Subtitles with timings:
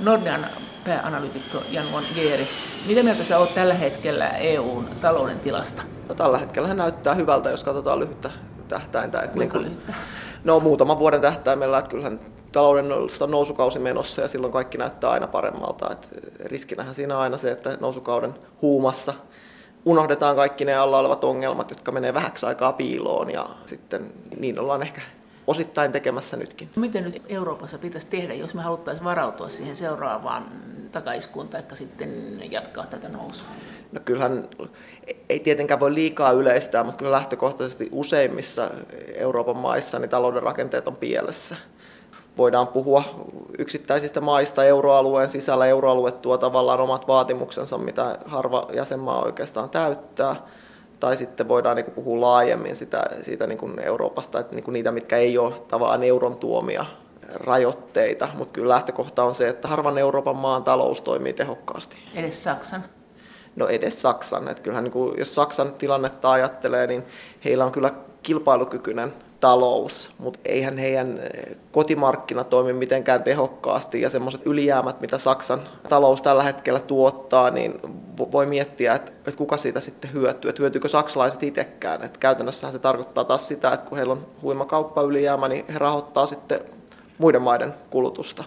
[0.00, 0.46] Nordean
[0.84, 2.48] pääanalyytikko Jan von Geeri.
[2.88, 5.82] Mitä mieltä sä oot tällä hetkellä EUn talouden tilasta?
[6.08, 8.30] No, tällä hetkellä näyttää hyvältä, jos katsotaan lyhyttä
[8.68, 9.20] tähtäintä.
[9.20, 9.94] Että Kuinka niin kuin, lyhyttä?
[10.44, 12.20] No muutaman vuoden tähtäimellä, että kyllähän
[12.52, 15.92] talouden on nousukausi menossa ja silloin kaikki näyttää aina paremmalta.
[15.92, 16.08] Et
[16.44, 19.14] riskinähän siinä on aina se, että nousukauden huumassa
[19.84, 24.82] unohdetaan kaikki ne alla olevat ongelmat, jotka menee vähäksi aikaa piiloon ja sitten niin ollaan
[24.82, 25.00] ehkä
[25.46, 26.70] osittain tekemässä nytkin.
[26.76, 30.46] Miten nyt Euroopassa pitäisi tehdä, jos me haluttaisiin varautua siihen seuraavaan
[30.92, 33.48] takaiskuun tai sitten jatkaa tätä nousua?
[33.92, 34.48] No kyllähän
[35.28, 38.70] ei tietenkään voi liikaa yleistää, mutta kyllä lähtökohtaisesti useimmissa
[39.14, 41.56] Euroopan maissa niin talouden rakenteet on pielessä.
[42.38, 43.04] Voidaan puhua
[43.58, 45.66] yksittäisistä maista euroalueen sisällä.
[45.66, 50.36] Euroalue tuo tavallaan omat vaatimuksensa, mitä harva jäsenmaa oikeastaan täyttää
[51.02, 54.92] tai sitten voidaan niin puhua laajemmin sitä, siitä niin kuin Euroopasta, että niin kuin niitä,
[54.92, 56.84] mitkä ei ole tavallaan euron tuomia
[57.34, 61.96] rajoitteita, mutta kyllä lähtökohta on se, että harvan Euroopan maan talous toimii tehokkaasti.
[62.14, 62.84] Edes Saksan?
[63.56, 64.48] No edes Saksan.
[64.48, 67.04] Että kyllähän niin kuin, jos Saksan tilannetta ajattelee, niin
[67.44, 67.90] heillä on kyllä
[68.22, 75.60] kilpailukykyinen talous, mutta eihän heidän eh, kotimarkkina toimi mitenkään tehokkaasti ja semmoiset ylijäämät, mitä Saksan
[75.88, 77.80] talous tällä hetkellä tuottaa, niin
[78.32, 82.02] voi miettiä, että, että kuka siitä sitten hyötyy, että hyötyykö saksalaiset itsekään.
[82.02, 85.78] Että käytännössähän se tarkoittaa taas sitä, että kun heillä on huima kauppa ylijäämä, niin he
[85.78, 86.60] rahoittaa sitten
[87.18, 88.44] muiden maiden kulutusta.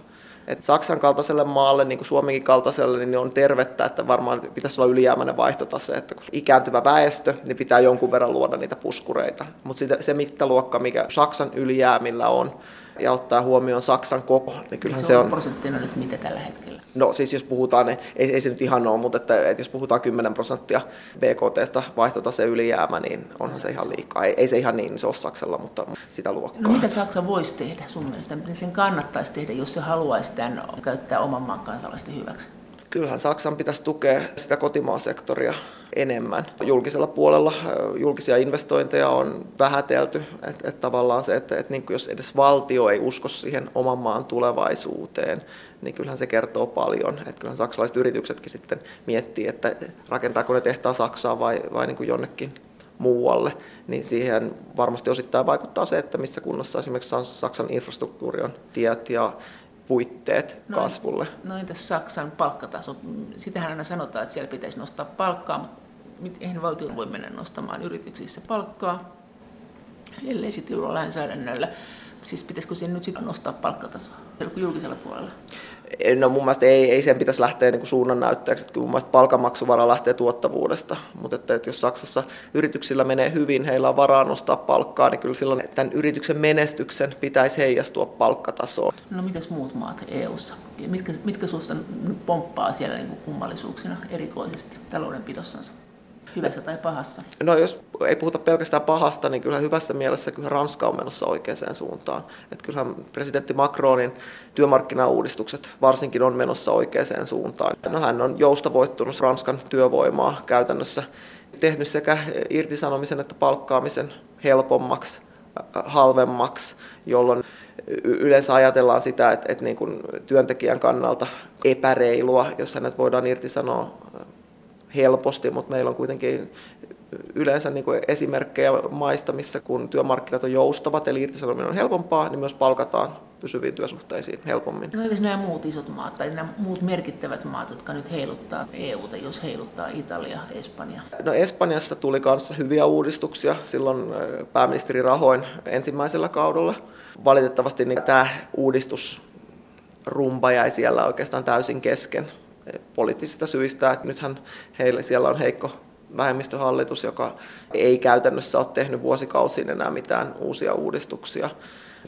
[0.47, 4.91] Et Saksan kaltaiselle maalle, niin kuin Suomenkin kaltaiselle, niin on tervettä, että varmaan pitäisi olla
[4.91, 9.45] ylijäämäinen vaihtotase, että kun ikääntyvä väestö, niin pitää jonkun verran luoda niitä puskureita.
[9.63, 12.59] Mutta se mittaluokka, mikä Saksan ylijäämillä on,
[12.99, 15.29] ja ottaa huomioon Saksan koko, niin kyllähän se, on...
[15.29, 16.81] prosenttina nyt mitä tällä hetkellä?
[16.95, 19.69] No siis jos puhutaan, niin ei, ei se nyt ihan ole, mutta että, että jos
[19.69, 20.81] puhutaan 10 prosenttia
[21.19, 24.23] BKTstä vaihtotase ylijäämä, niin onhan se ihan liikaa.
[24.23, 26.61] Ei, ei se ihan niin se ole Saksalla, mutta sitä luokkaa.
[26.61, 28.35] No mitä Saksa voisi tehdä sun mielestä?
[28.35, 32.47] Miten sen kannattaisi tehdä, jos se haluaisi tämän käyttää oman maan kansalaisten hyväksi?
[32.89, 35.53] Kyllähän Saksan pitäisi tukea sitä kotimaasektoria
[35.95, 36.45] enemmän.
[36.64, 37.53] Julkisella puolella
[37.97, 43.00] julkisia investointeja on vähätelty, että et tavallaan se, että et niin jos edes valtio ei
[43.00, 45.41] usko siihen oman maan tulevaisuuteen,
[45.81, 47.19] niin kyllähän se kertoo paljon.
[47.19, 49.75] Että kyllähän saksalaiset yrityksetkin sitten miettii, että
[50.09, 52.53] rakentaako ne tehtaa Saksaan vai, vai niin kuin jonnekin
[52.97, 53.57] muualle,
[53.88, 59.34] niin siihen varmasti osittain vaikuttaa se, että missä kunnossa esimerkiksi Saksan infrastruktuuri on, tiet ja
[59.88, 61.28] puitteet no, kasvulle.
[61.44, 62.97] No entäs Saksan palkkataso?
[63.38, 65.75] Sitähän aina sanotaan, että siellä pitäisi nostaa palkkaa,
[66.19, 69.16] mutta eihän valtio voi mennä nostamaan yrityksissä palkkaa,
[70.28, 71.68] ellei sitten lainsäädännöllä.
[72.23, 74.16] Siis pitäisikö siihen nyt sitten nostaa palkkatasoa
[74.56, 75.31] julkisella puolella?
[76.19, 80.13] No mun mielestä ei, ei sen pitäisi lähteä niin suunnannäyttäjäksi, että mun mielestä palkanmaksuvara lähtee
[80.13, 82.23] tuottavuudesta, mutta että, että jos Saksassa
[82.53, 87.57] yrityksillä menee hyvin, heillä on varaa nostaa palkkaa, niin kyllä silloin tämän yrityksen menestyksen pitäisi
[87.57, 88.94] heijastua palkkatasoon.
[89.09, 90.56] No mitäs muut maat EU-ssa?
[90.88, 91.75] Mitkä, mitkä sinusta
[92.25, 95.72] pomppaa siellä niin kummallisuuksina erikoisesti taloudenpidossansa?
[96.35, 97.22] Hyvässä tai pahassa?
[97.44, 101.75] No jos ei puhuta pelkästään pahasta, niin kyllä hyvässä mielessä kyllä Ranska on menossa oikeaan
[101.75, 102.23] suuntaan.
[102.51, 104.12] Että kyllähän presidentti Macronin
[104.56, 107.78] työmarkkinauudistukset varsinkin on menossa oikeaan suuntaan.
[107.90, 111.03] No hän on joustavoittunut Ranskan työvoimaa käytännössä,
[111.59, 112.18] tehnyt sekä
[112.50, 114.13] irtisanomisen että palkkaamisen
[114.44, 115.22] helpommaksi,
[115.85, 116.75] halvemmaksi,
[117.06, 117.44] jolloin
[118.03, 121.28] yleensä ajatellaan sitä, että, että niin kuin työntekijän kannalta
[121.66, 123.97] epäreilua, jos hänet voidaan irtisanoa
[124.95, 126.51] helposti, mutta meillä on kuitenkin
[127.35, 132.39] yleensä niin kuin esimerkkejä maista, missä kun työmarkkinat on joustavat, eli irtisanominen on helpompaa, niin
[132.39, 134.89] myös palkataan pysyviin työsuhteisiin helpommin.
[134.94, 139.17] No entäs nämä muut isot maat tai nämä muut merkittävät maat, jotka nyt heiluttaa EUta,
[139.17, 141.01] jos heiluttaa Italia, Espanja?
[141.23, 144.13] No Espanjassa tuli kanssa hyviä uudistuksia silloin
[144.53, 146.75] pääministeri Rahoin ensimmäisellä kaudella.
[147.25, 152.28] Valitettavasti niin tämä uudistusrumba jäi siellä oikeastaan täysin kesken
[152.96, 154.40] poliittisista syistä, että nythän
[154.80, 155.72] heille siellä on heikko
[156.18, 157.36] vähemmistöhallitus, joka
[157.74, 161.50] ei käytännössä ole tehnyt vuosikausiin enää mitään uusia uudistuksia.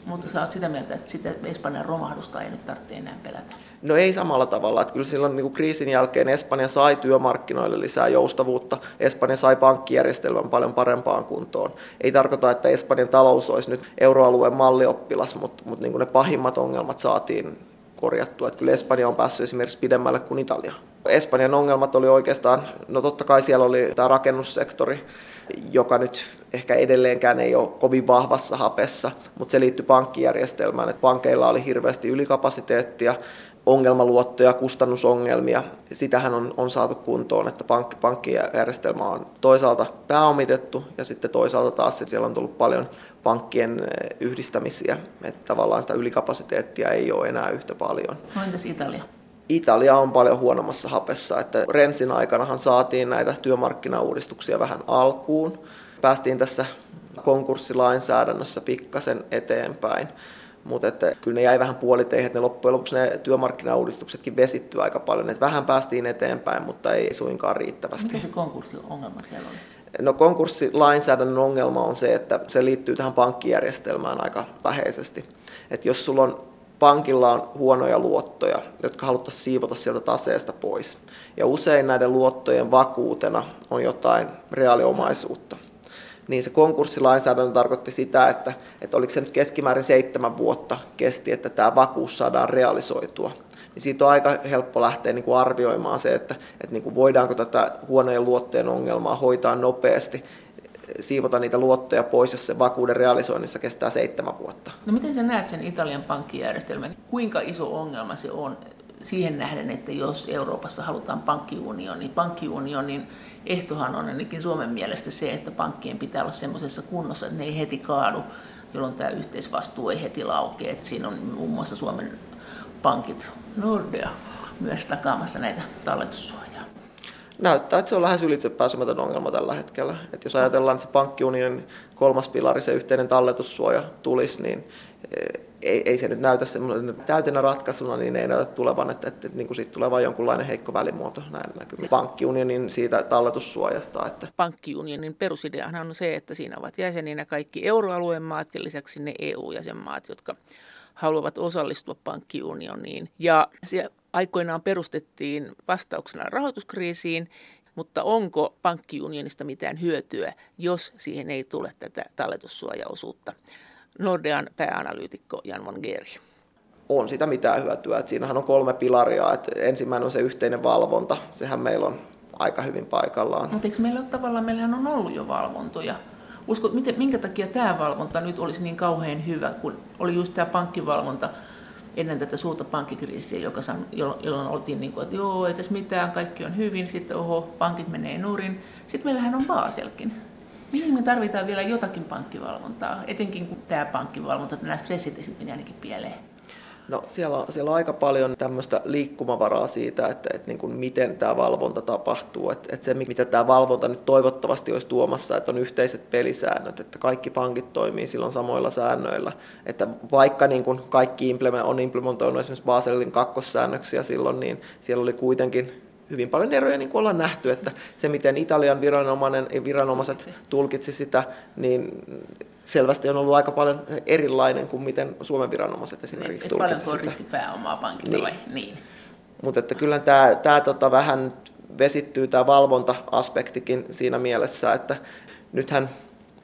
[0.06, 3.54] Mutta sä oot sitä mieltä, että sitä Espanjan romahdusta ei nyt tarvitse enää pelätä?
[3.82, 4.82] No ei samalla tavalla.
[4.82, 8.78] Että kyllä silloin niin kuin kriisin jälkeen Espanja sai työmarkkinoille lisää joustavuutta.
[9.00, 11.74] Espanja sai pankkijärjestelmän paljon parempaan kuntoon.
[12.00, 16.58] Ei tarkoita, että Espanjan talous olisi nyt euroalueen mallioppilas, mutta, mutta niin kuin ne pahimmat
[16.58, 17.58] ongelmat saatiin
[18.00, 18.48] korjattua.
[18.48, 20.72] Että kyllä Espanja on päässyt esimerkiksi pidemmälle kuin Italia.
[21.06, 25.06] Espanjan ongelmat oli oikeastaan, no totta kai siellä oli tämä rakennussektori,
[25.72, 31.48] joka nyt ehkä edelleenkään ei ole kovin vahvassa hapessa, mutta se liittyy pankkijärjestelmään, että pankeilla
[31.48, 33.14] oli hirveästi ylikapasiteettia,
[33.68, 35.62] ongelmaluottoja, kustannusongelmia.
[35.92, 42.02] Sitähän on, on saatu kuntoon, että pankki, pankkijärjestelmä on toisaalta pääomitettu ja sitten toisaalta taas
[42.06, 42.88] siellä on tullut paljon
[43.22, 48.18] pankkien eh, yhdistämisiä, että tavallaan sitä ylikapasiteettia ei ole enää yhtä paljon.
[48.36, 49.04] No entäs Italia?
[49.48, 51.40] Italia on paljon huonommassa hapessa.
[51.40, 55.58] Että Rensin aikanahan saatiin näitä työmarkkinauudistuksia vähän alkuun.
[56.00, 56.66] Päästiin tässä
[57.24, 60.08] konkurssilainsäädännössä pikkasen eteenpäin.
[60.64, 65.00] Mutta että kyllä ne jäi vähän puoliteihin, että ne loppujen lopuksi ne työmarkkinauudistuksetkin vesittyy aika
[65.00, 65.30] paljon.
[65.30, 68.06] Että vähän päästiin eteenpäin, mutta ei suinkaan riittävästi.
[68.06, 69.58] Mikä se konkurssiongelma siellä oli?
[70.02, 75.24] No konkurssilainsäädännön ongelma on se, että se liittyy tähän pankkijärjestelmään aika läheisesti.
[75.70, 76.40] Että jos sulla on
[76.78, 80.98] pankilla on huonoja luottoja, jotka haluttaisiin siivota sieltä taseesta pois.
[81.36, 85.56] Ja usein näiden luottojen vakuutena on jotain reaaliomaisuutta.
[86.28, 91.48] Niin se konkurssilainsäädäntö tarkoitti sitä, että, että oliko se nyt keskimäärin seitsemän vuotta kesti, että
[91.48, 93.32] tämä vakuus saadaan realisoitua.
[93.74, 97.34] Niin siitä on aika helppo lähteä niin kuin arvioimaan se, että, että niin kuin voidaanko
[97.34, 100.24] tätä huonojen luottojen ongelmaa hoitaa nopeasti
[101.00, 104.70] siivota niitä luottoja pois, jos se vakuuden realisoinnissa kestää seitsemän vuotta.
[104.86, 106.96] No miten sä näet sen Italian pankkijärjestelmän?
[107.10, 108.56] Kuinka iso ongelma se on
[109.02, 113.08] siihen nähden, että jos Euroopassa halutaan pankkiunioni, niin pankkiunionin
[113.46, 117.58] ehtohan on ainakin Suomen mielestä se, että pankkien pitää olla semmoisessa kunnossa, että ne ei
[117.58, 118.18] heti kaadu,
[118.74, 120.72] jolloin tämä yhteisvastuu ei heti laukea.
[120.72, 122.18] Että siinä on muun muassa Suomen
[122.82, 124.10] pankit, Nordea,
[124.60, 126.48] myös takaamassa näitä talletussuojaa
[127.38, 129.96] näyttää, että se on lähes ylitsepääsemätön ongelma tällä hetkellä.
[130.12, 134.68] Että jos ajatellaan, että se pankkiunionin kolmas pilari, se yhteinen talletussuoja tulisi, niin
[135.68, 139.36] ei, ei se nyt näytä semmoinen täytenä ratkaisuna, niin ei näytä tulevan, että, että, että
[139.36, 141.88] niin kuin siitä tulee vain jonkunlainen heikko välimuoto näin näkyy.
[141.88, 144.06] Pankkiunionin siitä talletussuojasta.
[144.06, 144.28] Että.
[144.36, 150.08] Pankkiunionin perusideahan on se, että siinä ovat jäseninä kaikki euroalueen maat ja lisäksi ne EU-jäsenmaat,
[150.08, 150.36] jotka
[150.94, 153.10] haluavat osallistua pankkiunioniin.
[153.18, 157.30] Ja se aikoinaan perustettiin vastauksena rahoituskriisiin,
[157.74, 163.32] mutta onko pankkiunionista mitään hyötyä, jos siihen ei tule tätä talletussuojaosuutta?
[163.98, 166.10] Nordean pääanalyytikko Jan von Geri.
[166.88, 167.98] On sitä mitään hyötyä.
[167.98, 169.32] Että siinähän on kolme pilaria.
[169.32, 171.16] Että ensimmäinen on se yhteinen valvonta.
[171.32, 172.00] Sehän meillä on
[172.32, 173.50] aika hyvin paikallaan.
[173.52, 175.94] Mutta eikö meillä ole tavallaan, meillähän on ollut jo valvontoja.
[176.46, 180.46] Uskot, miten, minkä takia tämä valvonta nyt olisi niin kauhean hyvä, kun oli just tämä
[180.46, 181.30] pankkivalvonta–
[181.98, 186.10] ennen tätä suurta pankkikriisiä, joka san, jolloin oltiin niin kuin, että joo, ei tässä mitään,
[186.10, 188.60] kaikki on hyvin, sitten oho, pankit menee nurin.
[188.86, 190.12] Sitten meillähän on Baselkin.
[190.72, 196.14] Mihin me tarvitaan vielä jotakin pankkivalvontaa, etenkin kun tämä pankkivalvonta, nämä stressitestit menee ainakin pieleen?
[196.88, 201.16] No siellä on, siellä on aika paljon tämmöistä liikkumavaraa siitä, että, että niin kuin miten
[201.16, 202.50] tämä valvonta tapahtuu.
[202.50, 206.98] Että, että se, mitä tämä valvonta nyt toivottavasti olisi tuomassa, että on yhteiset pelisäännöt, että
[206.98, 209.32] kaikki pankit toimii silloin samoilla säännöillä.
[209.66, 215.87] Että vaikka niin kuin kaikki on implementoinut esimerkiksi Baselin kakkossäännöksiä silloin, niin siellä oli kuitenkin
[216.10, 221.24] hyvin paljon eroja, niin kuin ollaan nähty, että se miten Italian viranomainen, viranomaiset tulkitsi sitä,
[221.56, 222.04] niin
[222.64, 226.84] selvästi on ollut aika paljon erilainen kuin miten Suomen viranomaiset esimerkiksi niin, tulkitsi sitä.
[226.84, 228.24] Paljonko on riskipääomaa pankilla niin.
[228.24, 228.54] vai?
[228.54, 228.78] Niin.
[229.42, 231.32] Mutta että kyllä tämä, tämä tota vähän
[231.78, 234.96] vesittyy tämä valvonta-aspektikin siinä mielessä, että
[235.52, 235.88] nythän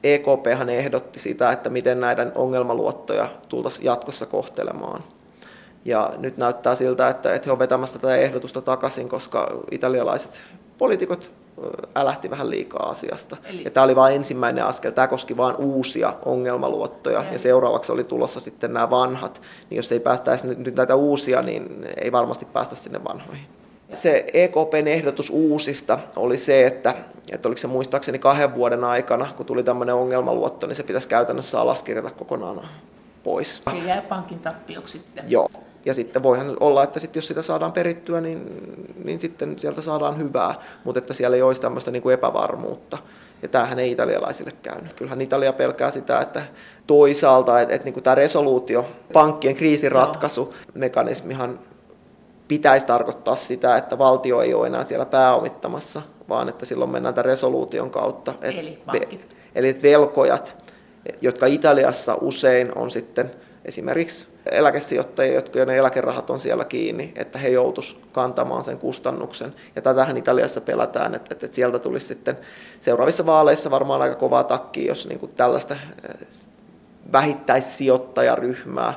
[0.03, 0.47] EKP
[0.77, 5.03] ehdotti sitä, että miten näiden ongelmaluottoja tultaisiin jatkossa kohtelemaan.
[5.85, 10.43] Ja nyt näyttää siltä, että, että he ovat vetämässä tätä ehdotusta takaisin, koska italialaiset
[10.77, 11.31] poliitikot
[11.95, 13.37] älähti vähän liikaa asiasta.
[13.43, 13.63] Eli...
[13.63, 14.91] Ja tämä oli vain ensimmäinen askel.
[14.91, 19.41] Tämä koski vain uusia ongelmaluottoja ja, ja seuraavaksi oli tulossa sitten nämä vanhat.
[19.69, 23.45] Niin jos ei päästäisi nyt näitä uusia, niin ei varmasti päästä sinne vanhoihin.
[23.93, 26.93] Se EKPn ehdotus uusista oli se, että,
[27.31, 31.59] että oliko se muistaakseni kahden vuoden aikana, kun tuli tämmöinen ongelmaluotto, niin se pitäisi käytännössä
[31.59, 32.69] alaskirjata kokonaan
[33.23, 33.61] pois.
[33.71, 35.25] Se jää pankin tappioksi sitten.
[35.27, 35.49] Joo,
[35.85, 38.63] ja sitten voihan olla, että sitten jos sitä saadaan perittyä, niin,
[39.03, 42.97] niin sitten sieltä saadaan hyvää, mutta että siellä ei olisi tämmöistä niin kuin epävarmuutta.
[43.41, 44.93] Ja tämähän ei italialaisille käynyt.
[44.93, 46.41] Kyllähän Italia pelkää sitä, että
[46.87, 51.59] toisaalta, että, että niin kuin tämä resoluutio, pankkien kriisiratkaisumekanismihan
[52.47, 57.25] pitäisi tarkoittaa sitä, että valtio ei ole enää siellä pääomittamassa, vaan että silloin mennään tämän
[57.25, 58.33] resoluution kautta.
[58.41, 59.35] Eli pankit.
[59.55, 60.55] Eli että velkojat,
[61.21, 63.31] jotka Italiassa usein on sitten
[63.65, 69.53] esimerkiksi eläkesijoittajia, jotka ne eläkerahat on siellä kiinni, että he joutuisivat kantamaan sen kustannuksen.
[69.75, 72.37] Ja tätähän Italiassa pelätään, että, että sieltä tulisi sitten
[72.81, 76.27] seuraavissa vaaleissa varmaan aika kovaa takki, jos niin kuin tällaista eh,
[77.11, 78.93] vähittäissijoittajaryhmää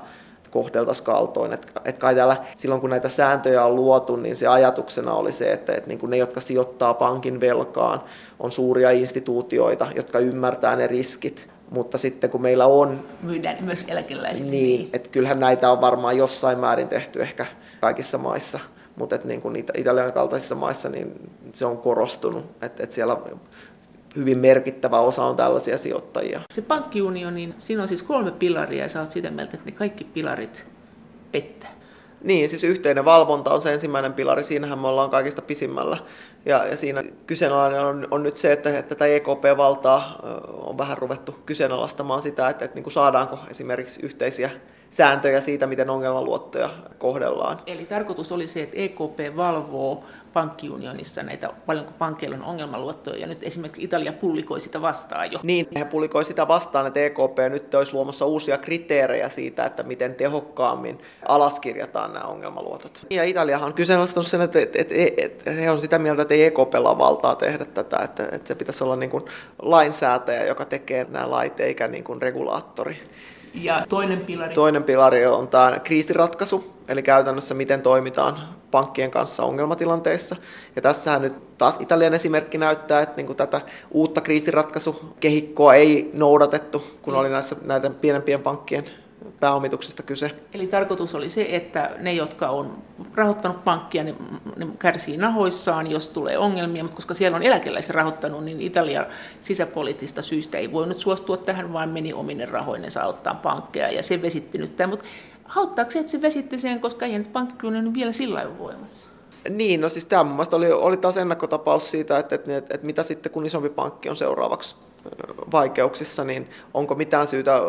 [0.50, 1.52] kohdeltaisiin kaltoin.
[1.52, 5.52] Että, että kai täällä, silloin kun näitä sääntöjä on luotu, niin se ajatuksena oli se,
[5.52, 8.02] että, että niin ne, jotka sijoittaa pankin velkaan,
[8.40, 13.04] on suuria instituutioita, jotka ymmärtää ne riskit, mutta sitten kun meillä on...
[13.22, 14.50] Myydään myös eläkeläisille.
[14.50, 17.46] Niin, että kyllähän näitä on varmaan jossain määrin tehty ehkä
[17.80, 18.60] kaikissa maissa,
[18.96, 23.16] mutta että niin kuin Italian kaltaisissa maissa niin se on korostunut, että, että siellä
[24.16, 26.40] hyvin merkittävä osa on tällaisia sijoittajia.
[26.54, 29.72] Se pankkiunioni, niin siinä on siis kolme pilaria ja sä oot sitä mieltä, että ne
[29.72, 30.66] kaikki pilarit
[31.32, 31.77] pettää.
[32.22, 35.96] Niin, siis yhteinen valvonta on se ensimmäinen pilari, siinähän me ollaan kaikista pisimmällä.
[36.46, 40.20] Ja, ja siinä kyseenalainen on, on nyt se, että, että tätä EKP-valtaa
[40.50, 44.50] on vähän ruvettu kyseenalaistamaan sitä, että, että niin kuin saadaanko esimerkiksi yhteisiä
[44.90, 47.60] sääntöjä siitä, miten ongelmaluottoja kohdellaan.
[47.66, 53.42] Eli tarkoitus oli se, että EKP valvoo pankkiunionissa näitä, paljonko pankkeilla on ongelmaluottoja, ja nyt
[53.42, 55.38] esimerkiksi Italia pullikoi sitä vastaan jo.
[55.42, 60.14] Niin, he pullikoi sitä vastaan, että EKP nyt olisi luomassa uusia kriteerejä siitä, että miten
[60.14, 63.06] tehokkaammin alaskirjataan nämä ongelmaluotot.
[63.10, 66.44] Ja Italiahan on kyseenalaistanut sen, että, että, että, että he on sitä mieltä, että ei
[66.44, 69.24] EKPlla ole valtaa tehdä tätä, että, että se pitäisi olla niin kuin
[69.62, 73.02] lainsäätäjä, joka tekee nämä lait, eikä niin kuin regulaattori.
[73.54, 74.54] Ja toinen pilari?
[74.54, 80.36] Toinen pilari on tämä kriisiratkaisu, eli käytännössä miten toimitaan pankkien kanssa ongelmatilanteissa.
[80.76, 86.84] Ja tässähän nyt taas Italian esimerkki näyttää, että niin kuin tätä uutta kriisiratkaisukehikkoa ei noudatettu,
[87.02, 88.84] kun oli näissä, näiden pienempien pankkien
[89.40, 90.30] pääomituksesta kyse.
[90.54, 92.82] Eli tarkoitus oli se, että ne, jotka on
[93.14, 94.14] rahoittanut pankkia, ne,
[94.56, 99.06] ne kärsii nahoissaan, jos tulee ongelmia, mutta koska siellä on eläkeläiset rahoittanut, niin Italia
[99.38, 104.58] sisäpoliittista syistä ei voinut suostua tähän, vaan meni omine rahoinensa auttaa pankkeja, ja se vesitti
[104.58, 104.90] nyt tämän.
[104.90, 105.06] Mutta
[105.44, 109.10] hauttaako se, että se vesitti sen, koska ei nyt pankkiunioni vielä sillä ole voimassa?
[109.48, 112.86] Niin, no siis tämä mun mielestä oli, oli taas ennakkotapaus siitä, että, että, että, että
[112.86, 114.76] mitä sitten kun isompi pankki on seuraavaksi
[115.52, 117.60] vaikeuksissa, niin onko mitään syytä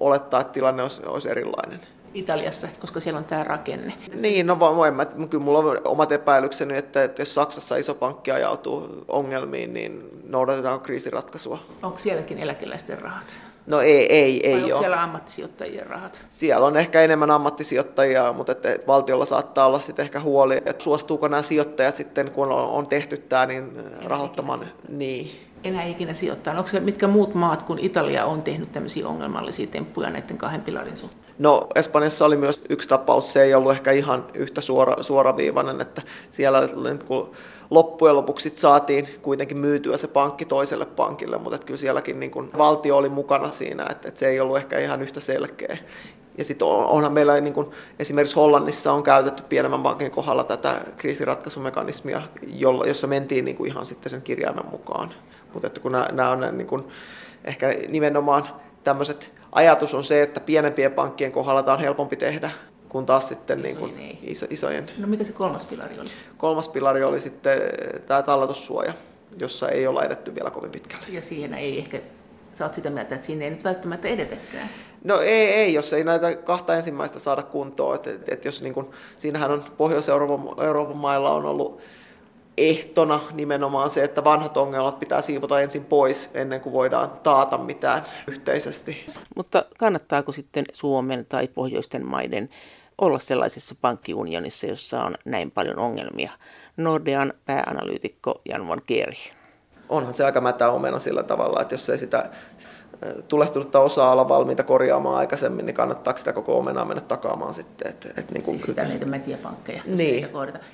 [0.00, 1.80] olettaa, että tilanne olisi, olisi erilainen?
[2.14, 3.92] Italiassa, koska siellä on tämä rakenne.
[4.20, 8.30] Niin, no voin, mä, kyllä mulla on omat epäilykseni, että, että jos Saksassa iso pankki
[8.30, 11.58] ajautuu ongelmiin, niin noudatetaan kriisiratkaisua.
[11.82, 13.36] Onko sielläkin eläkeläisten rahat?
[13.66, 14.80] No ei, ei, ei Vai ole.
[14.80, 16.22] siellä ammattisijoittajien rahat?
[16.24, 21.28] Siellä on ehkä enemmän ammattisijoittajia, mutta että, valtiolla saattaa olla sitten ehkä huoli, että suostuuko
[21.28, 23.72] nämä sijoittajat sitten, kun on, on tehty tämä, niin
[24.04, 24.68] rahoittamaan.
[24.88, 25.30] Niin.
[25.64, 26.54] Enää ikinä sijoittaa.
[26.54, 30.96] Onko se, mitkä muut maat kuin Italia on tehnyt tämmöisiä ongelmallisia temppuja näiden kahden pilarin
[30.96, 31.34] suhteen?
[31.38, 36.02] No Espanjassa oli myös yksi tapaus, se ei ollut ehkä ihan yhtä suora, suoraviivainen, että
[36.30, 36.68] siellä
[37.06, 37.30] kun
[37.70, 42.96] loppujen lopuksi saatiin kuitenkin myytyä se pankki toiselle pankille, mutta kyllä sielläkin niin kuin valtio
[42.96, 45.78] oli mukana siinä, että, että se ei ollut ehkä ihan yhtä selkeä.
[46.38, 47.66] Ja sitten onhan meillä niin kuin
[47.98, 54.10] esimerkiksi Hollannissa on käytetty pienemmän pankin kohdalla tätä kriisiratkaisumekanismia, jolla, jossa mentiin niin ihan sitten
[54.10, 55.14] sen kirjaimen mukaan.
[55.54, 56.84] Mutta että kun nämä, nämä on niin kuin,
[57.44, 58.48] ehkä nimenomaan
[58.84, 62.50] tämmöiset ajatus on se, että pienempien pankkien kohdalla tämä on helpompi tehdä,
[62.88, 64.86] kun taas sitten niin kuin iso, isojen.
[64.98, 66.08] No mikä se kolmas pilari oli?
[66.36, 67.60] Kolmas pilari oli sitten
[68.06, 68.92] tämä talletussuoja,
[69.36, 71.06] jossa ei ole edetty vielä kovin pitkälle.
[71.08, 72.00] Ja siinä ei ehkä,
[72.54, 74.68] sä oot sitä mieltä, että siinä ei nyt välttämättä edetäkään.
[75.04, 77.94] No ei, ei, jos ei näitä kahta ensimmäistä saada kuntoon.
[77.94, 81.80] Et, et, et jos niin kun, siinähän on Pohjois-Euroopan Euroopan mailla on ollut
[82.56, 88.02] ehtona nimenomaan se, että vanhat ongelmat pitää siivota ensin pois ennen kuin voidaan taata mitään
[88.26, 89.06] yhteisesti.
[89.36, 92.48] Mutta kannattaako sitten Suomen tai pohjoisten maiden
[92.98, 96.30] olla sellaisessa pankkiunionissa, jossa on näin paljon ongelmia?
[96.76, 99.16] Nordean pääanalyytikko Jan von Kieri.
[99.88, 102.30] Onhan se aika mätä omena sillä tavalla, että jos ei sitä
[103.28, 107.90] tulehtunutta osaa olla valmiita korjaamaan aikaisemmin, niin kannattaako sitä koko omenaa mennä takaamaan sitten?
[107.90, 109.38] Et, et niin kuin, siis sitä niitä mätiä
[109.86, 110.28] Niin.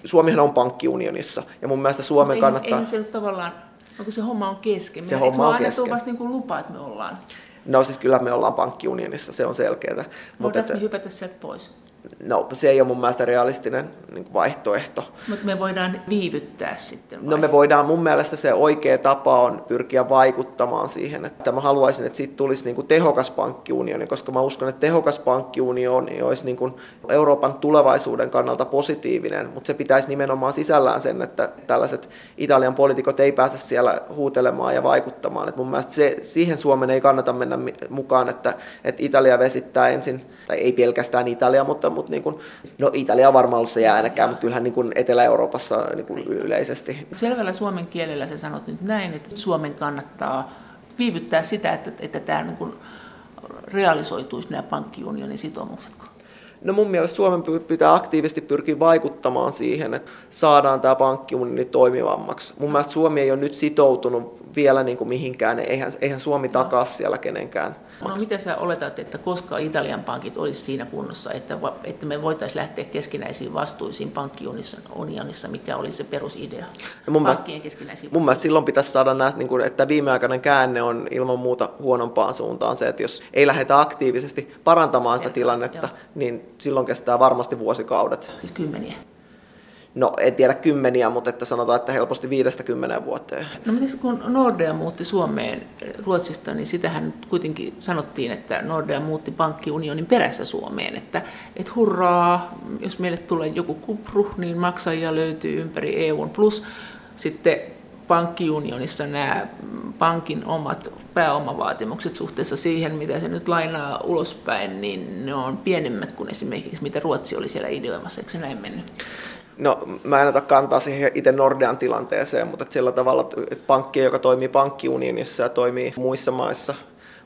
[0.04, 2.68] Suomihan on pankkiunionissa ja mun mielestä Suomen Mutta kannattaa...
[2.68, 3.52] Eihän se nyt tavallaan,
[3.98, 5.04] onko se homma on kesken?
[5.04, 5.90] Se homma on kesken.
[5.90, 7.18] vasta niin kuin lupa, että me ollaan?
[7.66, 10.04] No siis kyllä me ollaan pankkiunionissa, se on selkeää.
[10.42, 11.74] Voidaanko me hypätä sieltä pois?
[12.23, 15.04] No se ei ole mun mielestä realistinen niin vaihtoehto.
[15.28, 17.30] Mutta me voidaan viivyttää sitten vai?
[17.30, 22.07] No me voidaan, mun mielestä se oikea tapa on pyrkiä vaikuttamaan siihen, että mä haluaisin,
[22.07, 26.57] että siitä tulisi niin kuin tehokas pankkiunioni, koska mä uskon, että tehokas pankkiunioni olisi niin
[26.57, 26.75] kuin
[27.09, 33.33] Euroopan tulevaisuuden kannalta positiivinen, mutta se pitäisi nimenomaan sisällään sen, että tällaiset Italian poliitikot ei
[33.33, 35.49] pääse siellä huutelemaan ja vaikuttamaan.
[35.49, 38.54] Et mun mielestä se, siihen Suomen ei kannata mennä mukaan, että,
[38.85, 42.38] että Italia vesittää ensin, tai ei pelkästään Italia, mutta mutta niin kuin,
[42.78, 47.06] no Italia on varmaan ollut se jäänäkään, mutta kyllähän niin kuin Etelä-Euroopassa niin kuin yleisesti.
[47.14, 50.52] Selvällä suomen kielellä sä sanot nyt näin, että Suomen kannattaa
[50.99, 52.75] viivyttää sitä, että, että tämä niin kuin
[53.64, 55.92] realisoituisi nämä pankkiunionin sitoumukset.
[56.64, 62.54] No mun mielestä Suomen pitää aktiivisesti pyrkiä vaikuttamaan siihen, että saadaan tämä pankkiunioni toimivammaksi.
[62.59, 66.85] Mun mielestä Suomi ei ole nyt sitoutunut vielä niin kuin mihinkään, eihän, eihän Suomi takaa
[66.85, 67.76] siellä kenenkään
[68.09, 72.61] No mitä sä oletat, että koska Italian pankit olisi siinä kunnossa, että, että me voitaisiin
[72.61, 76.64] lähteä keskinäisiin vastuisiin pankkiunionissa, mikä oli se perusidea?
[77.07, 77.45] No mun, mielestä,
[78.11, 82.35] mun mielestä silloin pitäisi saada nähdä, niin kuin, että viimeaikainen käänne on ilman muuta huonompaan
[82.35, 85.99] suuntaan se, että jos ei lähdetä aktiivisesti parantamaan sitä tilannetta, Joo.
[86.14, 88.30] niin silloin kestää varmasti vuosikaudet.
[88.37, 88.95] Siis kymmeniä?
[89.94, 93.47] No en tiedä kymmeniä, mutta että sanotaan, että helposti viidestä kymmeneen vuoteen.
[93.66, 95.62] No miten kun Nordea muutti Suomeen
[96.04, 101.23] Ruotsista, niin sitähän kuitenkin sanottiin, että Nordea muutti pankkiunionin perässä Suomeen, että,
[101.56, 106.62] että hurraa, jos meille tulee joku kupru, niin maksajia löytyy ympäri EUn, plus
[107.16, 107.61] sitten
[108.09, 109.47] pankkiunionissa nämä
[109.99, 116.30] pankin omat pääomavaatimukset suhteessa siihen, mitä se nyt lainaa ulospäin, niin ne on pienemmät kuin
[116.30, 118.92] esimerkiksi mitä Ruotsi oli siellä ideoimassa, eikö se näin mennyt?
[119.61, 124.19] No mä en ota kantaa siihen itse Nordean tilanteeseen, mutta sillä tavalla, että pankki, joka
[124.19, 126.75] toimii pankkiunionissa ja toimii muissa maissa,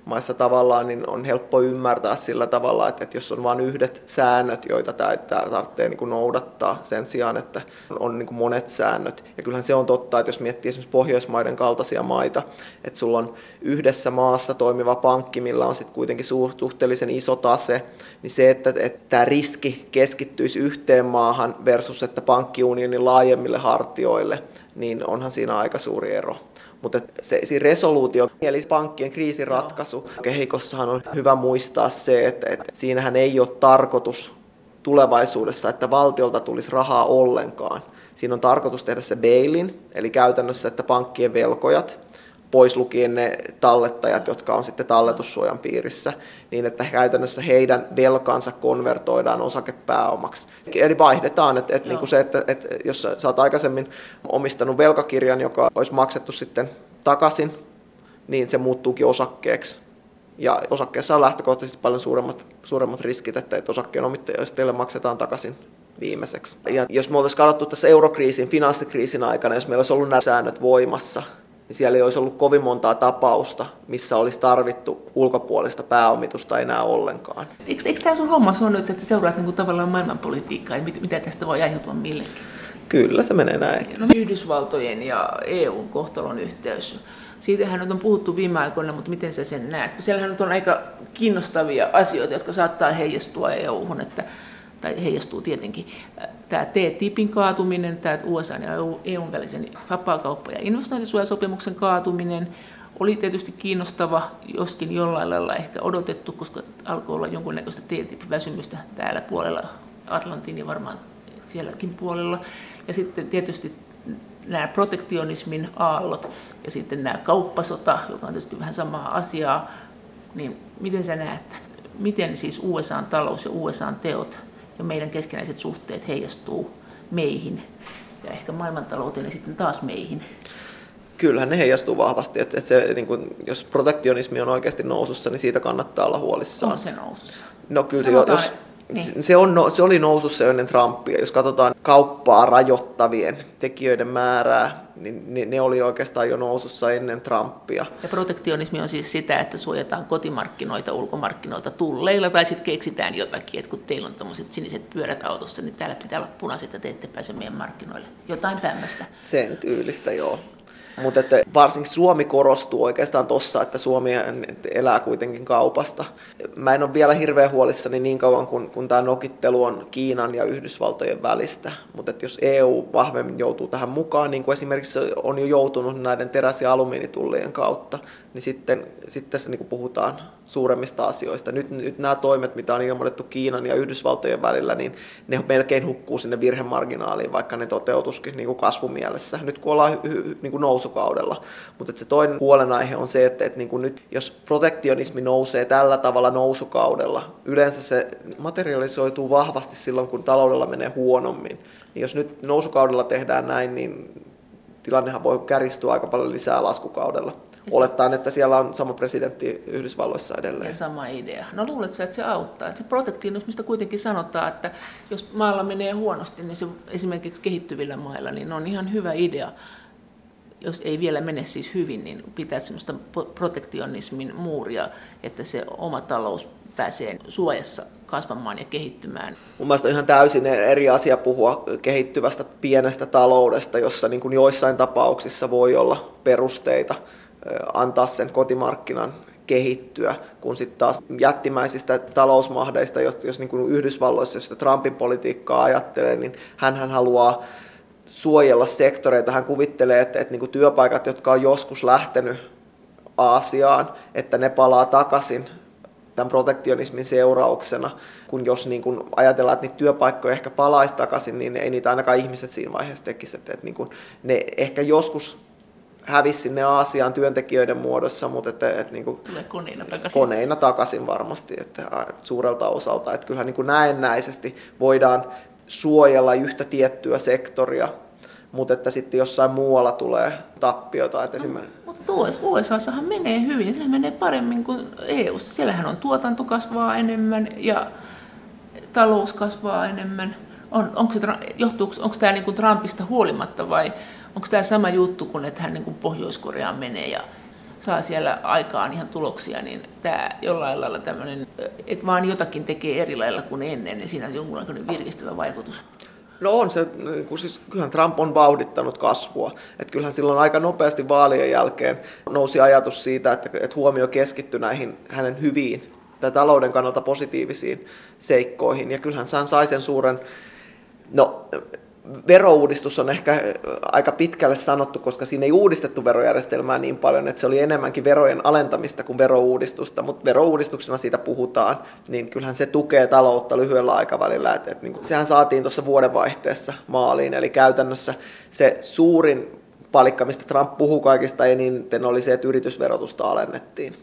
[0.05, 4.67] maissa tavallaan, niin on helppo ymmärtää sillä tavalla, että, että jos on vain yhdet säännöt,
[4.69, 7.63] joita tämä tarvitsee niin kuin noudattaa sen sijaan, että
[7.99, 9.25] on niin kuin monet säännöt.
[9.37, 12.43] Ja kyllähän se on totta, että jos miettii esimerkiksi Pohjoismaiden kaltaisia maita,
[12.85, 17.83] että sulla on yhdessä maassa toimiva pankki, millä on sitten kuitenkin suhteellisen iso tase,
[18.23, 24.43] niin se, että, että tämä riski keskittyisi yhteen maahan versus että pankkiunionin laajemmille hartioille,
[24.75, 26.37] niin onhan siinä aika suuri ero.
[26.85, 33.17] Mutta se, se resoluutio, eli pankkien kriisiratkaisu, kehikossahan on hyvä muistaa se, että, että siinähän
[33.17, 34.33] ei ole tarkoitus
[34.83, 37.83] tulevaisuudessa, että valtiolta tulisi rahaa ollenkaan.
[38.15, 41.99] Siinä on tarkoitus tehdä se bailin, eli käytännössä, että pankkien velkojat
[42.55, 46.13] pois lukien ne tallettajat, jotka on sitten talletussuojan piirissä,
[46.51, 50.49] niin että käytännössä heidän velkansa konvertoidaan osakepääomaksi.
[50.75, 53.91] Eli vaihdetaan, että, että, niin kuin se, että, että jos sä oot aikaisemmin
[54.29, 56.71] omistanut velkakirjan, joka olisi maksettu sitten
[57.05, 57.51] takaisin,
[58.29, 59.81] niin se muuttuukin osakkeeksi.
[60.39, 65.55] Ja osakkeessa on lähtökohtaisesti paljon suuremmat, suuremmat riskit, että, että osakkeenomistajille maksetaan takaisin
[66.01, 66.57] viimeiseksi.
[66.71, 70.61] Ja jos me oltaisiin katsottu tässä eurokriisin, finanssikriisin aikana, jos meillä olisi ollut nämä säännöt
[70.61, 71.23] voimassa,
[71.69, 77.47] niin siellä ei olisi ollut kovin montaa tapausta, missä olisi tarvittu ulkopuolista pääomitusta enää ollenkaan.
[77.67, 81.21] Eikö, eikö tämä sun homma on nyt, että seuraat niin kuin tavallaan maailmanpolitiikkaa ja mitä
[81.21, 82.33] tästä voi aiheutua millekin?
[82.89, 83.87] Kyllä se menee näin.
[83.99, 87.01] No, Yhdysvaltojen ja EUn kohtalon yhteys.
[87.41, 89.95] Siitähän nyt on puhuttu viime aikoina, mutta miten sä sen näet?
[89.95, 90.83] Kun siellähän nyt on aika
[91.15, 94.25] kiinnostavia asioita, jotka saattaa heijastua EU-hun, että
[94.85, 95.87] tai heijastuu tietenkin
[96.49, 98.73] tämä TTIPin kaatuminen, tämä USA ja
[99.05, 102.49] EUn välisen vapaakauppa- ja investointisuojasopimuksen kaatuminen,
[103.01, 109.63] oli tietysti kiinnostava, joskin jollain lailla ehkä odotettu, koska alkoi olla jonkunnäköistä TTIP-väsymystä täällä puolella
[110.07, 110.99] Atlantin ja varmaan
[111.47, 112.39] sielläkin puolella.
[112.89, 113.75] Ja sitten tietysti
[114.47, 116.31] nämä protektionismin aallot
[116.65, 119.71] ja sitten nämä kauppasota, joka on tietysti vähän samaa asiaa,
[120.35, 121.57] niin miten sä näet,
[121.99, 124.39] miten siis USAn talous ja USAn teot
[124.79, 126.71] ja meidän keskinäiset suhteet heijastuu
[127.11, 127.63] meihin
[128.25, 130.23] ja ehkä maailmantalouteen ja sitten taas meihin.
[131.19, 135.41] Kyllähän ne heijastuu vahvasti, että, että se, niin kun, jos protektionismi on oikeasti nousussa, niin
[135.41, 136.73] siitä kannattaa olla huolissaan.
[136.73, 137.45] On se nousussa.
[137.69, 138.53] No kyllä se, jos,
[138.89, 139.23] niin.
[139.23, 141.21] Se, on, se oli nousussa ennen Trumpia.
[141.21, 147.87] Jos katsotaan kauppaa rajoittavien tekijöiden määrää, niin ne, ne oli oikeastaan jo nousussa ennen Trumpia.
[148.03, 153.71] Ja protektionismi on siis sitä, että suojataan kotimarkkinoita ulkomarkkinoilta tulleilla, tai sitten keksitään jotakin, että
[153.71, 157.07] kun teillä on tuommoiset siniset pyörät autossa, niin täällä pitää olla punaiset, ja te ette
[157.07, 158.09] pääse meidän markkinoille.
[158.29, 159.05] Jotain tämmöistä.
[159.25, 160.39] Sen tyylistä, joo.
[161.03, 164.11] Mutta että varsinkin Suomi korostuu oikeastaan tuossa, että Suomi
[164.75, 166.05] elää kuitenkin kaupasta.
[166.57, 170.45] Mä en ole vielä hirveän huolissani niin kauan, kun, kun tämä nokittelu on Kiinan ja
[170.45, 171.73] Yhdysvaltojen välistä.
[171.95, 176.29] Mutta että jos EU vahvemmin joutuu tähän mukaan, niin kuin esimerkiksi on jo joutunut näiden
[176.29, 177.99] teräs- ja alumiinitullien kautta,
[178.35, 181.53] niin sitten, sitten tässä niin puhutaan suuremmista asioista.
[181.53, 184.95] Nyt, nyt nämä toimet, mitä on ilmoitettu Kiinan ja Yhdysvaltojen välillä, niin
[185.29, 190.01] ne melkein hukkuu sinne virhemarginaaliin, vaikka ne toteutuskin niin kuin kasvumielessä, nyt kun ollaan
[190.43, 191.43] niin kuin nousukaudella.
[191.79, 195.99] Mutta se toinen huolenaihe on se, että, että niin kuin nyt, jos protektionismi nousee tällä
[195.99, 201.59] tavalla nousukaudella, yleensä se materialisoituu vahvasti silloin, kun taloudella menee huonommin.
[201.95, 204.23] Niin jos nyt nousukaudella tehdään näin, niin
[204.83, 207.37] tilannehan voi kärjistyä aika paljon lisää laskukaudella.
[207.71, 210.69] Olettaen, että siellä on sama presidentti Yhdysvalloissa edelleen.
[210.69, 211.47] Ja sama idea.
[211.53, 212.69] No luuletko että se auttaa?
[212.69, 214.71] Että se protektionismista kuitenkin sanotaan, että
[215.11, 219.53] jos maalla menee huonosti, niin se esimerkiksi kehittyvillä mailla, niin on ihan hyvä idea
[220.65, 222.95] jos ei vielä mene siis hyvin, niin pitää sellaista
[223.35, 224.89] protektionismin muuria,
[225.23, 229.37] että se oma talous pääsee suojassa kasvamaan ja kehittymään.
[229.59, 234.77] Mun mielestä on ihan täysin eri asia puhua kehittyvästä pienestä taloudesta, jossa niin kuin joissain
[234.77, 236.95] tapauksissa voi olla perusteita
[237.75, 239.15] antaa sen kotimarkkinan
[239.47, 246.17] kehittyä, kun sitten taas jättimäisistä talousmahdeista, jos, jos niin kuin Yhdysvalloissa, jos Trumpin politiikkaa ajattelee,
[246.17, 247.43] niin hän haluaa
[248.25, 249.33] suojella sektoreita.
[249.33, 252.37] Hän kuvittelee, että, että niin kuin työpaikat, jotka on joskus lähtenyt
[253.19, 255.45] Aasiaan, että ne palaa takaisin
[256.17, 257.91] tämän protektionismin seurauksena,
[258.29, 262.19] kun jos niin kuin ajatellaan, että niitä työpaikkoja ehkä palaisi takaisin, niin ei niitä ainakaan
[262.19, 263.37] ihmiset siinä vaiheessa tekisi.
[263.37, 263.91] Että, että niin kuin
[264.23, 265.39] ne ehkä joskus
[266.03, 270.21] hävisi sinne Aasiaan työntekijöiden muodossa, mutta että, että niin kuin Tulee koneina takaisin.
[270.21, 273.15] koneina takaisin varmasti että suurelta osalta.
[273.15, 275.25] Että kyllähän niin kuin näennäisesti voidaan
[275.67, 277.89] suojella yhtä tiettyä sektoria,
[278.55, 281.25] mutta että sitten jossain muualla tulee tappiota.
[281.25, 281.79] Että esimerkiksi...
[281.87, 282.13] Mutta
[282.43, 287.87] USAssahan menee hyvin, siellä menee paremmin kuin eu Siellähän on tuotanto kasvaa enemmän ja
[288.93, 290.37] talous kasvaa enemmän.
[290.71, 291.21] On, onko, se,
[291.57, 293.93] johtuuko, onko tämä niin kuin Trumpista huolimatta vai
[294.37, 297.21] onko tämä sama juttu kuin että hän niin kuin Pohjois-Koreaan menee ja
[297.81, 301.47] saa siellä aikaan ihan tuloksia, niin tämä jollain lailla tämmöinen,
[301.87, 305.85] että vaan jotakin tekee eri lailla kuin ennen, niin siinä on jonkunlainen virkistävä vaikutus.
[306.41, 306.87] No on se,
[307.29, 309.55] kun siis, kyllähän Trump on vauhdittanut kasvua.
[309.79, 314.97] Että kyllähän silloin aika nopeasti vaalien jälkeen nousi ajatus siitä, että, että huomio keskittyi näihin
[315.09, 317.87] hänen hyviin tai talouden kannalta positiivisiin
[318.19, 318.91] seikkoihin.
[318.91, 320.21] Ja kyllähän hän sai sen suuren,
[321.13, 321.49] no
[322.29, 323.43] verouudistus on ehkä
[323.93, 328.41] aika pitkälle sanottu, koska siinä ei uudistettu verojärjestelmää niin paljon, että se oli enemmänkin verojen
[328.47, 334.55] alentamista kuin verouudistusta, mutta verouudistuksena siitä puhutaan, niin kyllähän se tukee taloutta lyhyellä aikavälillä.
[334.55, 338.15] Että, että niin kuin, sehän saatiin tuossa vuodenvaihteessa maaliin, eli käytännössä
[338.51, 339.61] se suurin
[339.93, 343.97] palikka, mistä Trump puhuu kaikista eniten, oli se, että yritysverotusta alennettiin.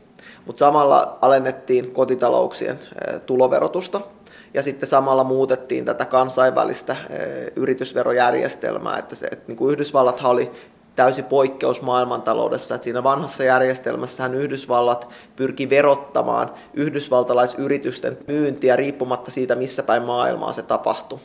[0.46, 2.80] Mutta samalla alennettiin kotitalouksien
[3.26, 4.02] tuloverotusta,
[4.54, 10.52] ja sitten samalla muutettiin tätä kansainvälistä eh, yritysverojärjestelmää, että, se, että niin kuin Yhdysvallathan oli
[10.96, 19.84] täysi poikkeus maailmantaloudessa, että siinä vanhassa järjestelmässähän Yhdysvallat pyrki verottamaan yhdysvaltalaisyritysten myyntiä riippumatta siitä, missä
[19.84, 21.20] päin maailmaa se tapahtui.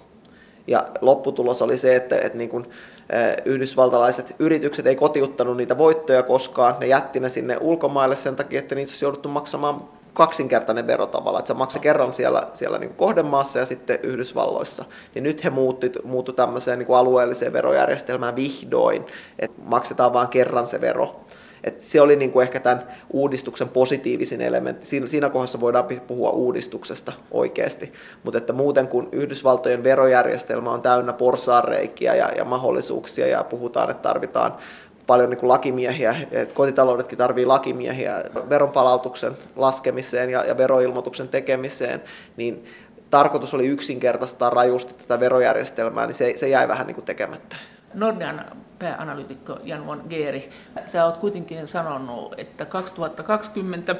[0.66, 2.66] Ja lopputulos oli se, että, että niin kuin,
[3.10, 8.58] eh, yhdysvaltalaiset yritykset ei kotiuttanut niitä voittoja koskaan, ne jätti ne sinne ulkomaille sen takia,
[8.58, 9.80] että niitä olisi jouduttu maksamaan
[10.16, 14.84] kaksinkertainen vero tavallaan, että se maksaa kerran siellä, siellä niin kohdemaassa ja sitten Yhdysvalloissa.
[15.14, 19.06] Niin nyt he muuttu, muuttu tämmöiseen niin alueelliseen verojärjestelmään vihdoin,
[19.38, 21.20] että maksetaan vain kerran se vero.
[21.64, 24.86] Et se oli niin kuin ehkä tämän uudistuksen positiivisin elementti.
[24.86, 27.92] Siinä, siinä kohdassa voidaan puhua uudistuksesta oikeasti.
[28.22, 34.08] Mutta että muuten kun Yhdysvaltojen verojärjestelmä on täynnä porsaanreikiä ja, ja mahdollisuuksia ja puhutaan, että
[34.08, 34.54] tarvitaan
[35.06, 42.02] paljon niin kuin lakimiehiä, että kotitaloudetkin tarvii lakimiehiä veronpalautuksen laskemiseen ja, ja veroilmoituksen tekemiseen,
[42.36, 42.64] niin
[43.10, 47.56] tarkoitus oli yksinkertaistaa rajusti tätä verojärjestelmää, niin se, se jäi vähän niin kuin tekemättä.
[47.94, 48.44] Nordean
[48.78, 50.50] pääanalyytikko Jan von Geeri,
[50.84, 53.96] sä oot kuitenkin sanonut, että 2020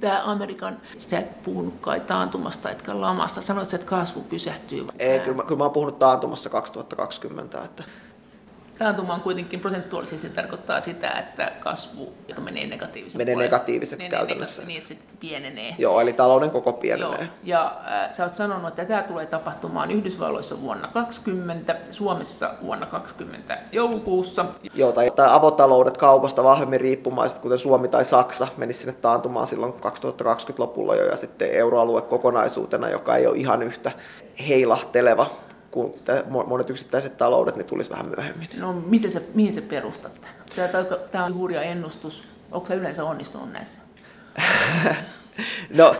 [0.00, 4.86] tämä Amerikan, sä et puhunut kai taantumasta etkä lamasta, sanoit, että kasvu pysähtyy.
[4.98, 7.84] Ei, kyllä mä, kyllä mä oon puhunut taantumassa 2020, että
[8.80, 13.18] Taantuma on kuitenkin prosentuaalisesti tarkoittaa sitä, että kasvu joka menee negatiiviseksi.
[13.18, 14.62] Menee negatiiviseksi menee käytännössä.
[14.62, 15.74] Niin, että se pienenee.
[15.78, 17.18] Joo, eli talouden koko pienenee.
[17.18, 17.28] Joo.
[17.44, 23.58] Ja äh, sä oot sanonut, että tämä tulee tapahtumaan Yhdysvalloissa vuonna 2020, Suomessa vuonna 2020
[23.72, 24.44] joulukuussa.
[24.74, 29.72] Joo, tai, tai avotaloudet kaupasta vahvemmin riippumaiset, kuten Suomi tai Saksa, meni sinne taantumaan silloin
[29.72, 33.92] 2020 lopulla jo, ja sitten euroalue kokonaisuutena, joka ei ole ihan yhtä
[34.48, 35.26] heilahteleva
[35.70, 35.94] kun
[36.46, 38.48] monet yksittäiset taloudet niin tulisi vähän myöhemmin.
[38.56, 40.12] No miten se, mihin se perustat?
[41.10, 42.28] Tämä on hurja ennustus.
[42.52, 43.80] Onko se yleensä onnistunut näissä?
[45.70, 45.96] no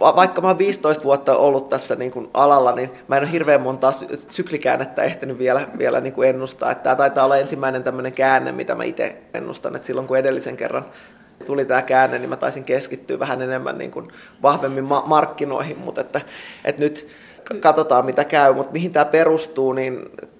[0.00, 3.60] vaikka mä oon 15 vuotta ollut tässä niin kuin alalla, niin mä en ole hirveän
[3.60, 3.92] montaa
[4.28, 6.70] syklikäännettä ehtinyt vielä, vielä niin kuin ennustaa.
[6.70, 9.76] Että tämä taitaa olla ensimmäinen tämmöinen käänne, mitä mä itse ennustan.
[9.76, 10.84] Että silloin kun edellisen kerran
[11.46, 16.00] tuli tämä käänne, niin mä taisin keskittyä vähän enemmän niin kuin vahvemmin ma- markkinoihin, mutta
[16.00, 16.20] että,
[16.64, 17.08] että nyt
[17.60, 19.98] katsotaan mitä käy, mutta mihin tämä perustuu, niin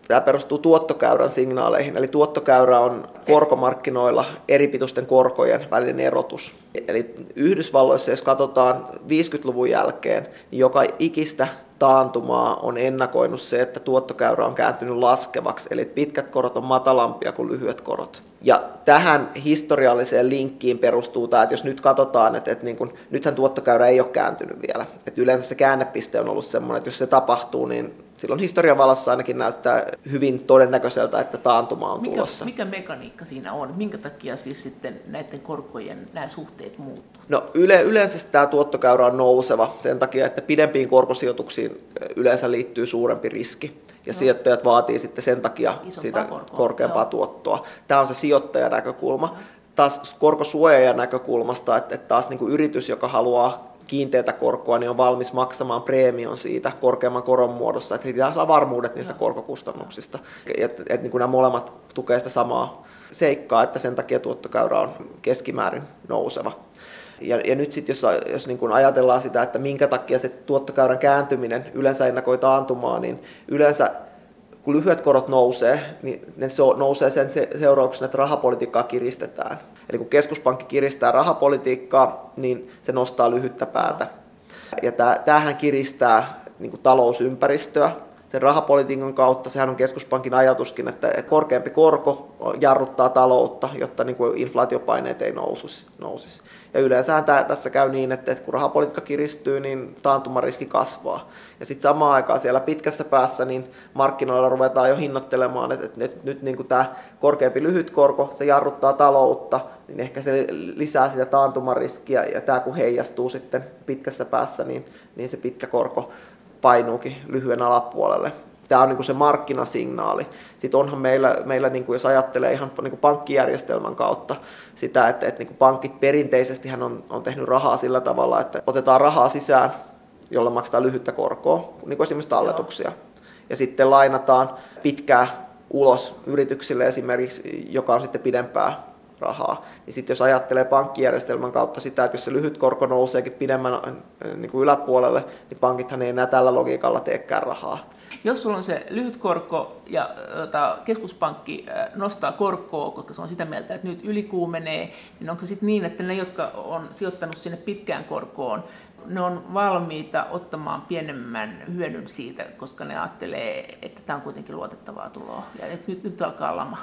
[0.09, 1.97] tämä perustuu tuottokäyrän signaaleihin.
[1.97, 6.55] Eli tuottokäyrä on korkomarkkinoilla eri pituisten korkojen välinen erotus.
[6.89, 14.47] Eli Yhdysvalloissa, jos katsotaan 50-luvun jälkeen, niin joka ikistä taantumaa on ennakoinut se, että tuottokäyrä
[14.47, 18.23] on kääntynyt laskevaksi, eli pitkät korot on matalampia kuin lyhyet korot.
[18.43, 23.35] Ja tähän historialliseen linkkiin perustuu tämä, että jos nyt katsotaan, että, että niin kun, nythän
[23.35, 24.87] tuottokäyrä ei ole kääntynyt vielä.
[25.07, 29.11] Että yleensä se käännepiste on ollut sellainen, että jos se tapahtuu, niin silloin historian valossa
[29.11, 32.45] ainakin näyttää hyvin todennäköiseltä, että taantuma on mikä, tulossa.
[32.45, 33.75] Mikä mekaniikka siinä on?
[33.77, 37.23] Minkä takia siis sitten näiden korkojen nämä suhteet muuttuu?
[37.29, 43.29] No yle, yleensä tämä tuottokäyrä on nouseva sen takia, että pidempiin korkosijoituksiin yleensä liittyy suurempi
[43.29, 43.85] riski.
[44.07, 44.19] Ja no.
[44.19, 46.57] sijoittajat vaatii sitten sen takia Isompaa sitä korkoa.
[46.57, 47.11] korkeampaa Joo.
[47.11, 47.67] tuottoa.
[47.89, 49.27] Tämä on se sijoittajan näkökulma.
[49.27, 49.37] No.
[49.75, 54.97] Taas korkosuojajan näkökulmasta, että, että taas niin kuin yritys, joka haluaa kiinteätä korkoa, niin on
[54.97, 59.19] valmis maksamaan preemion siitä korkeamman koron muodossa, että pitää saa varmuudet niistä no.
[59.19, 60.19] korkokustannuksista.
[60.59, 64.93] Että et, niin nämä molemmat tukevat sitä samaa seikkaa, että sen takia tuottokäyrä on
[65.23, 66.53] keskimäärin nouseva.
[67.21, 70.99] Ja, ja nyt sitten jos, jos niin kun ajatellaan sitä, että minkä takia se tuottokäyrän
[70.99, 73.91] kääntyminen yleensä ennakoi taantumaa, niin yleensä
[74.65, 79.59] kun lyhyet korot nousee, niin ne nousee sen seurauksena, että rahapolitiikkaa kiristetään.
[79.91, 84.07] Eli kun keskuspankki kiristää rahapolitiikkaa, niin se nostaa lyhyttä päätä.
[84.83, 84.93] Ja
[85.25, 87.91] tämähän kiristää niin kuin talousympäristöä.
[88.35, 92.29] Sen rahapolitiikan kautta, sehän on keskuspankin ajatuskin, että korkeampi korko
[92.61, 95.87] jarruttaa taloutta, jotta niin kuin inflaatiopaineet ei nousisi.
[95.99, 96.43] nousisi.
[96.75, 101.29] Ja yleensä tässä käy niin, että kun rahapolitiikka kiristyy, niin taantumariski kasvaa.
[101.61, 106.25] Ja sitten samaan aikaan siellä pitkässä päässä niin markkinoilla ruvetaan jo hinnoittelemaan, että, että nyt,
[106.25, 112.25] nyt niin tämä korkeampi lyhyt korko, se jarruttaa taloutta, niin ehkä se lisää sitä taantumariskiä
[112.25, 114.85] ja tämä kun heijastuu sitten pitkässä päässä, niin,
[115.17, 116.11] niin se pitkä korko
[116.65, 118.33] painuukin lyhyen alapuolelle.
[118.69, 120.27] Tämä on niin se markkinasignaali.
[120.59, 124.37] Sitten onhan meillä, meillä niin kuin jos ajattelee ihan niin kuin pankkijärjestelmän kautta
[124.75, 129.01] sitä, että, että niin kuin pankit perinteisesti on, on tehnyt rahaa sillä tavalla, että otetaan
[129.01, 129.75] rahaa sisään,
[130.31, 132.93] jolla maksetaan lyhyttä korkoa, niin kuin esimerkiksi talletuksia.
[133.51, 134.51] Ja sitten lainataan
[134.83, 138.94] pitkää ulos yrityksille esimerkiksi, joka on sitten pidempää
[139.25, 139.65] rahaa.
[139.87, 143.73] Niin sitten jos ajattelee pankkijärjestelmän kautta sitä, että jos se lyhyt korko nouseekin pidemmän
[144.37, 147.79] niin kuin yläpuolelle, niin pankithan ei enää tällä logiikalla teekään rahaa.
[148.25, 150.11] Jos sulla on se lyhyt korko ja
[150.43, 155.47] ota, keskuspankki nostaa korkoa, koska se on sitä mieltä, että nyt ylikuumenee, niin onko se
[155.47, 158.65] sitten niin, että ne, jotka on sijoittanut sinne pitkään korkoon,
[159.07, 165.11] ne on valmiita ottamaan pienemmän hyödyn siitä, koska ne ajattelee, että tämä on kuitenkin luotettavaa
[165.11, 166.79] tuloa ja että nyt, nyt alkaa lama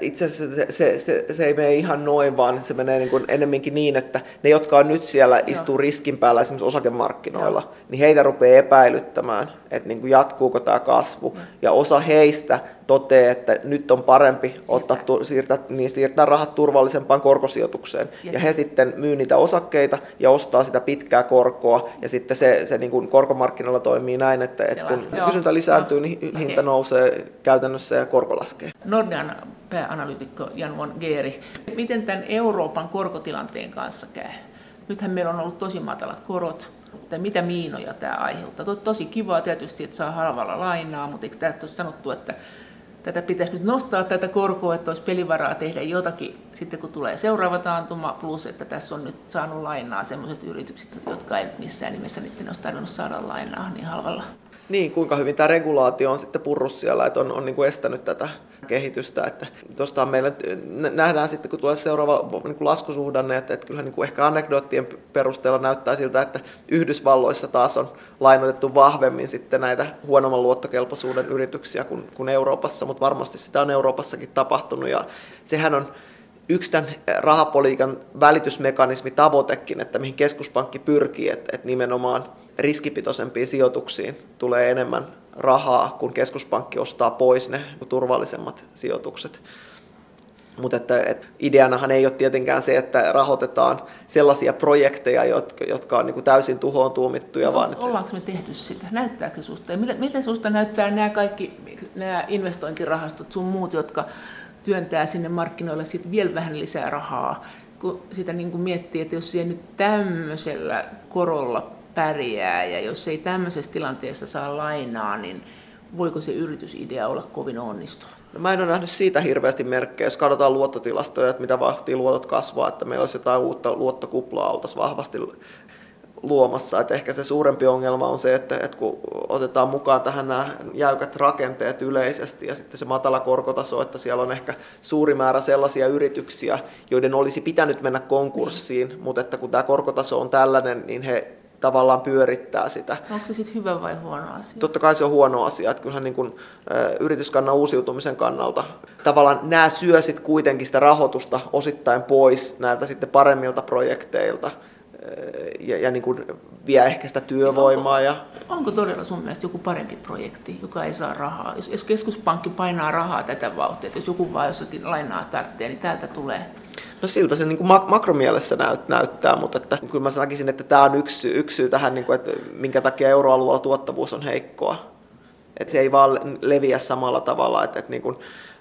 [0.00, 3.24] itse asiassa se, se, se, se ei mene ihan noin, vaan se menee niin kuin
[3.28, 7.74] enemmänkin niin, että ne, jotka on nyt siellä istuu riskin päällä esimerkiksi osakemarkkinoilla, Joo.
[7.88, 11.32] niin heitä rupeaa epäilyttämään, että niin kuin jatkuuko tämä kasvu.
[11.36, 11.44] Joo.
[11.62, 17.20] Ja osa heistä toteaa, että nyt on parempi siirtää, ottaa, siirtää, niin siirtää rahat turvallisempaan
[17.20, 18.08] korkosijoitukseen.
[18.24, 21.88] Ja, ja he sitten myy niitä osakkeita ja ostaa sitä pitkää korkoa.
[22.02, 26.36] Ja sitten se, se niin kuin korkomarkkinoilla toimii näin, että, että kun kysyntä lisääntyy, niin
[26.38, 28.72] hinta nousee käytännössä ja korko laskee.
[28.84, 29.36] Nordean
[29.70, 31.40] pääanalyytikko Jan von Geeri.
[31.76, 34.30] Miten tämän Euroopan korkotilanteen kanssa käy?
[34.88, 36.70] Nythän meillä on ollut tosi matalat korot,
[37.10, 38.76] tai mitä miinoja tämä aiheuttaa.
[38.76, 42.34] Tosi kivaa tietysti, että saa halvalla lainaa, mutta eikö tämä ole sanottu, että
[43.04, 47.58] tätä pitäisi nyt nostaa tätä korkoa, että olisi pelivaraa tehdä jotakin sitten kun tulee seuraava
[47.58, 52.46] taantuma, plus että tässä on nyt saanut lainaa sellaiset yritykset, jotka ei missään nimessä niiden
[52.46, 54.22] olisi tarvinnut saada lainaa niin halvalla.
[54.68, 58.04] Niin, kuinka hyvin tämä regulaatio on sitten purru siellä, että on, on niin kuin estänyt
[58.04, 58.28] tätä
[58.66, 59.24] kehitystä.
[59.24, 59.46] Että
[59.76, 60.32] tuosta meillä
[60.94, 64.88] nähdään sitten, kun tulee seuraava niin kuin laskusuhdanne, että, että kyllähän niin kuin ehkä anekdoottien
[65.12, 72.10] perusteella näyttää siltä, että Yhdysvalloissa taas on lainoitettu vahvemmin sitten näitä huonomman luottokelpoisuuden yrityksiä kuin,
[72.14, 75.04] kuin Euroopassa, mutta varmasti sitä on Euroopassakin tapahtunut ja
[75.44, 75.88] sehän on
[76.48, 82.24] yksi tämän rahapoliikan välitysmekanismi tavoitekin, että mihin keskuspankki pyrkii, että, että nimenomaan
[82.58, 89.40] riskipitoisempiin sijoituksiin tulee enemmän rahaa, kun keskuspankki ostaa pois ne turvallisemmat sijoitukset.
[90.58, 96.06] Mutta että, että ideanahan ei ole tietenkään se, että rahoitetaan sellaisia projekteja, jotka, jotka on
[96.06, 97.48] niin kuin täysin tuhoon tuomittuja.
[97.48, 97.86] No, vaan, että...
[97.86, 98.86] Ollaanko me tehty sitä?
[98.90, 99.72] Näyttääkö sinusta?
[99.72, 101.52] Ja miltä, miltä sinusta näyttää nämä kaikki
[101.94, 104.04] nämä investointirahastot, sun muut, jotka
[104.64, 107.46] työntää sinne markkinoille sit vielä vähän lisää rahaa?
[107.78, 113.18] Kun sitä niin kuin miettii, että jos siellä nyt tämmöisellä korolla pärjää ja jos ei
[113.18, 115.42] tämmöisessä tilanteessa saa lainaa, niin
[115.96, 118.14] voiko se yritysidea olla kovin onnistunut?
[118.32, 122.26] No mä en ole nähnyt siitä hirveästi merkkejä, jos katsotaan luottotilastoja, että mitä vahtii luotot
[122.26, 125.18] kasvaa, että meillä olisi jotain uutta luottokuplaa oltaisiin vahvasti
[126.22, 126.80] luomassa.
[126.80, 131.16] Että ehkä se suurempi ongelma on se, että, että kun otetaan mukaan tähän nämä jäykät
[131.16, 136.58] rakenteet yleisesti ja sitten se matala korkotaso, että siellä on ehkä suuri määrä sellaisia yrityksiä,
[136.90, 142.00] joiden olisi pitänyt mennä konkurssiin, mutta että kun tämä korkotaso on tällainen, niin he tavallaan
[142.00, 142.96] pyörittää sitä.
[143.10, 144.54] Onko se sitten hyvä vai huono asia?
[144.58, 146.36] Totta kai se on huono asia, että kyllähän niin kuin,
[147.00, 148.64] yrityskannan uusiutumisen kannalta
[149.04, 154.50] tavallaan nämä syö sitten kuitenkin sitä rahoitusta osittain pois näiltä sitten paremmilta projekteilta
[155.60, 156.24] ja, ja niin kuin
[156.66, 157.98] vie ehkä sitä työvoimaa.
[157.98, 158.56] Siis onko, ja...
[158.56, 161.52] onko todella sun mielestä joku parempi projekti, joka ei saa rahaa?
[161.56, 165.78] Jos, jos keskuspankki painaa rahaa tätä vauhtia, että jos joku vaan jossakin lainaa tarvitsee, niin
[165.78, 166.46] täältä tulee
[167.02, 170.82] No siltä se niin kuin makromielessä näyt, näyttää, mutta että, kyllä mä näkisin, että tämä
[170.82, 174.94] on yksi, yksi syy tähän, niin kuin, että minkä takia euroalueella tuottavuus on heikkoa.
[175.56, 177.64] Että se ei vaan leviä samalla tavalla.
[177.64, 178.16] Että, että niin kuin,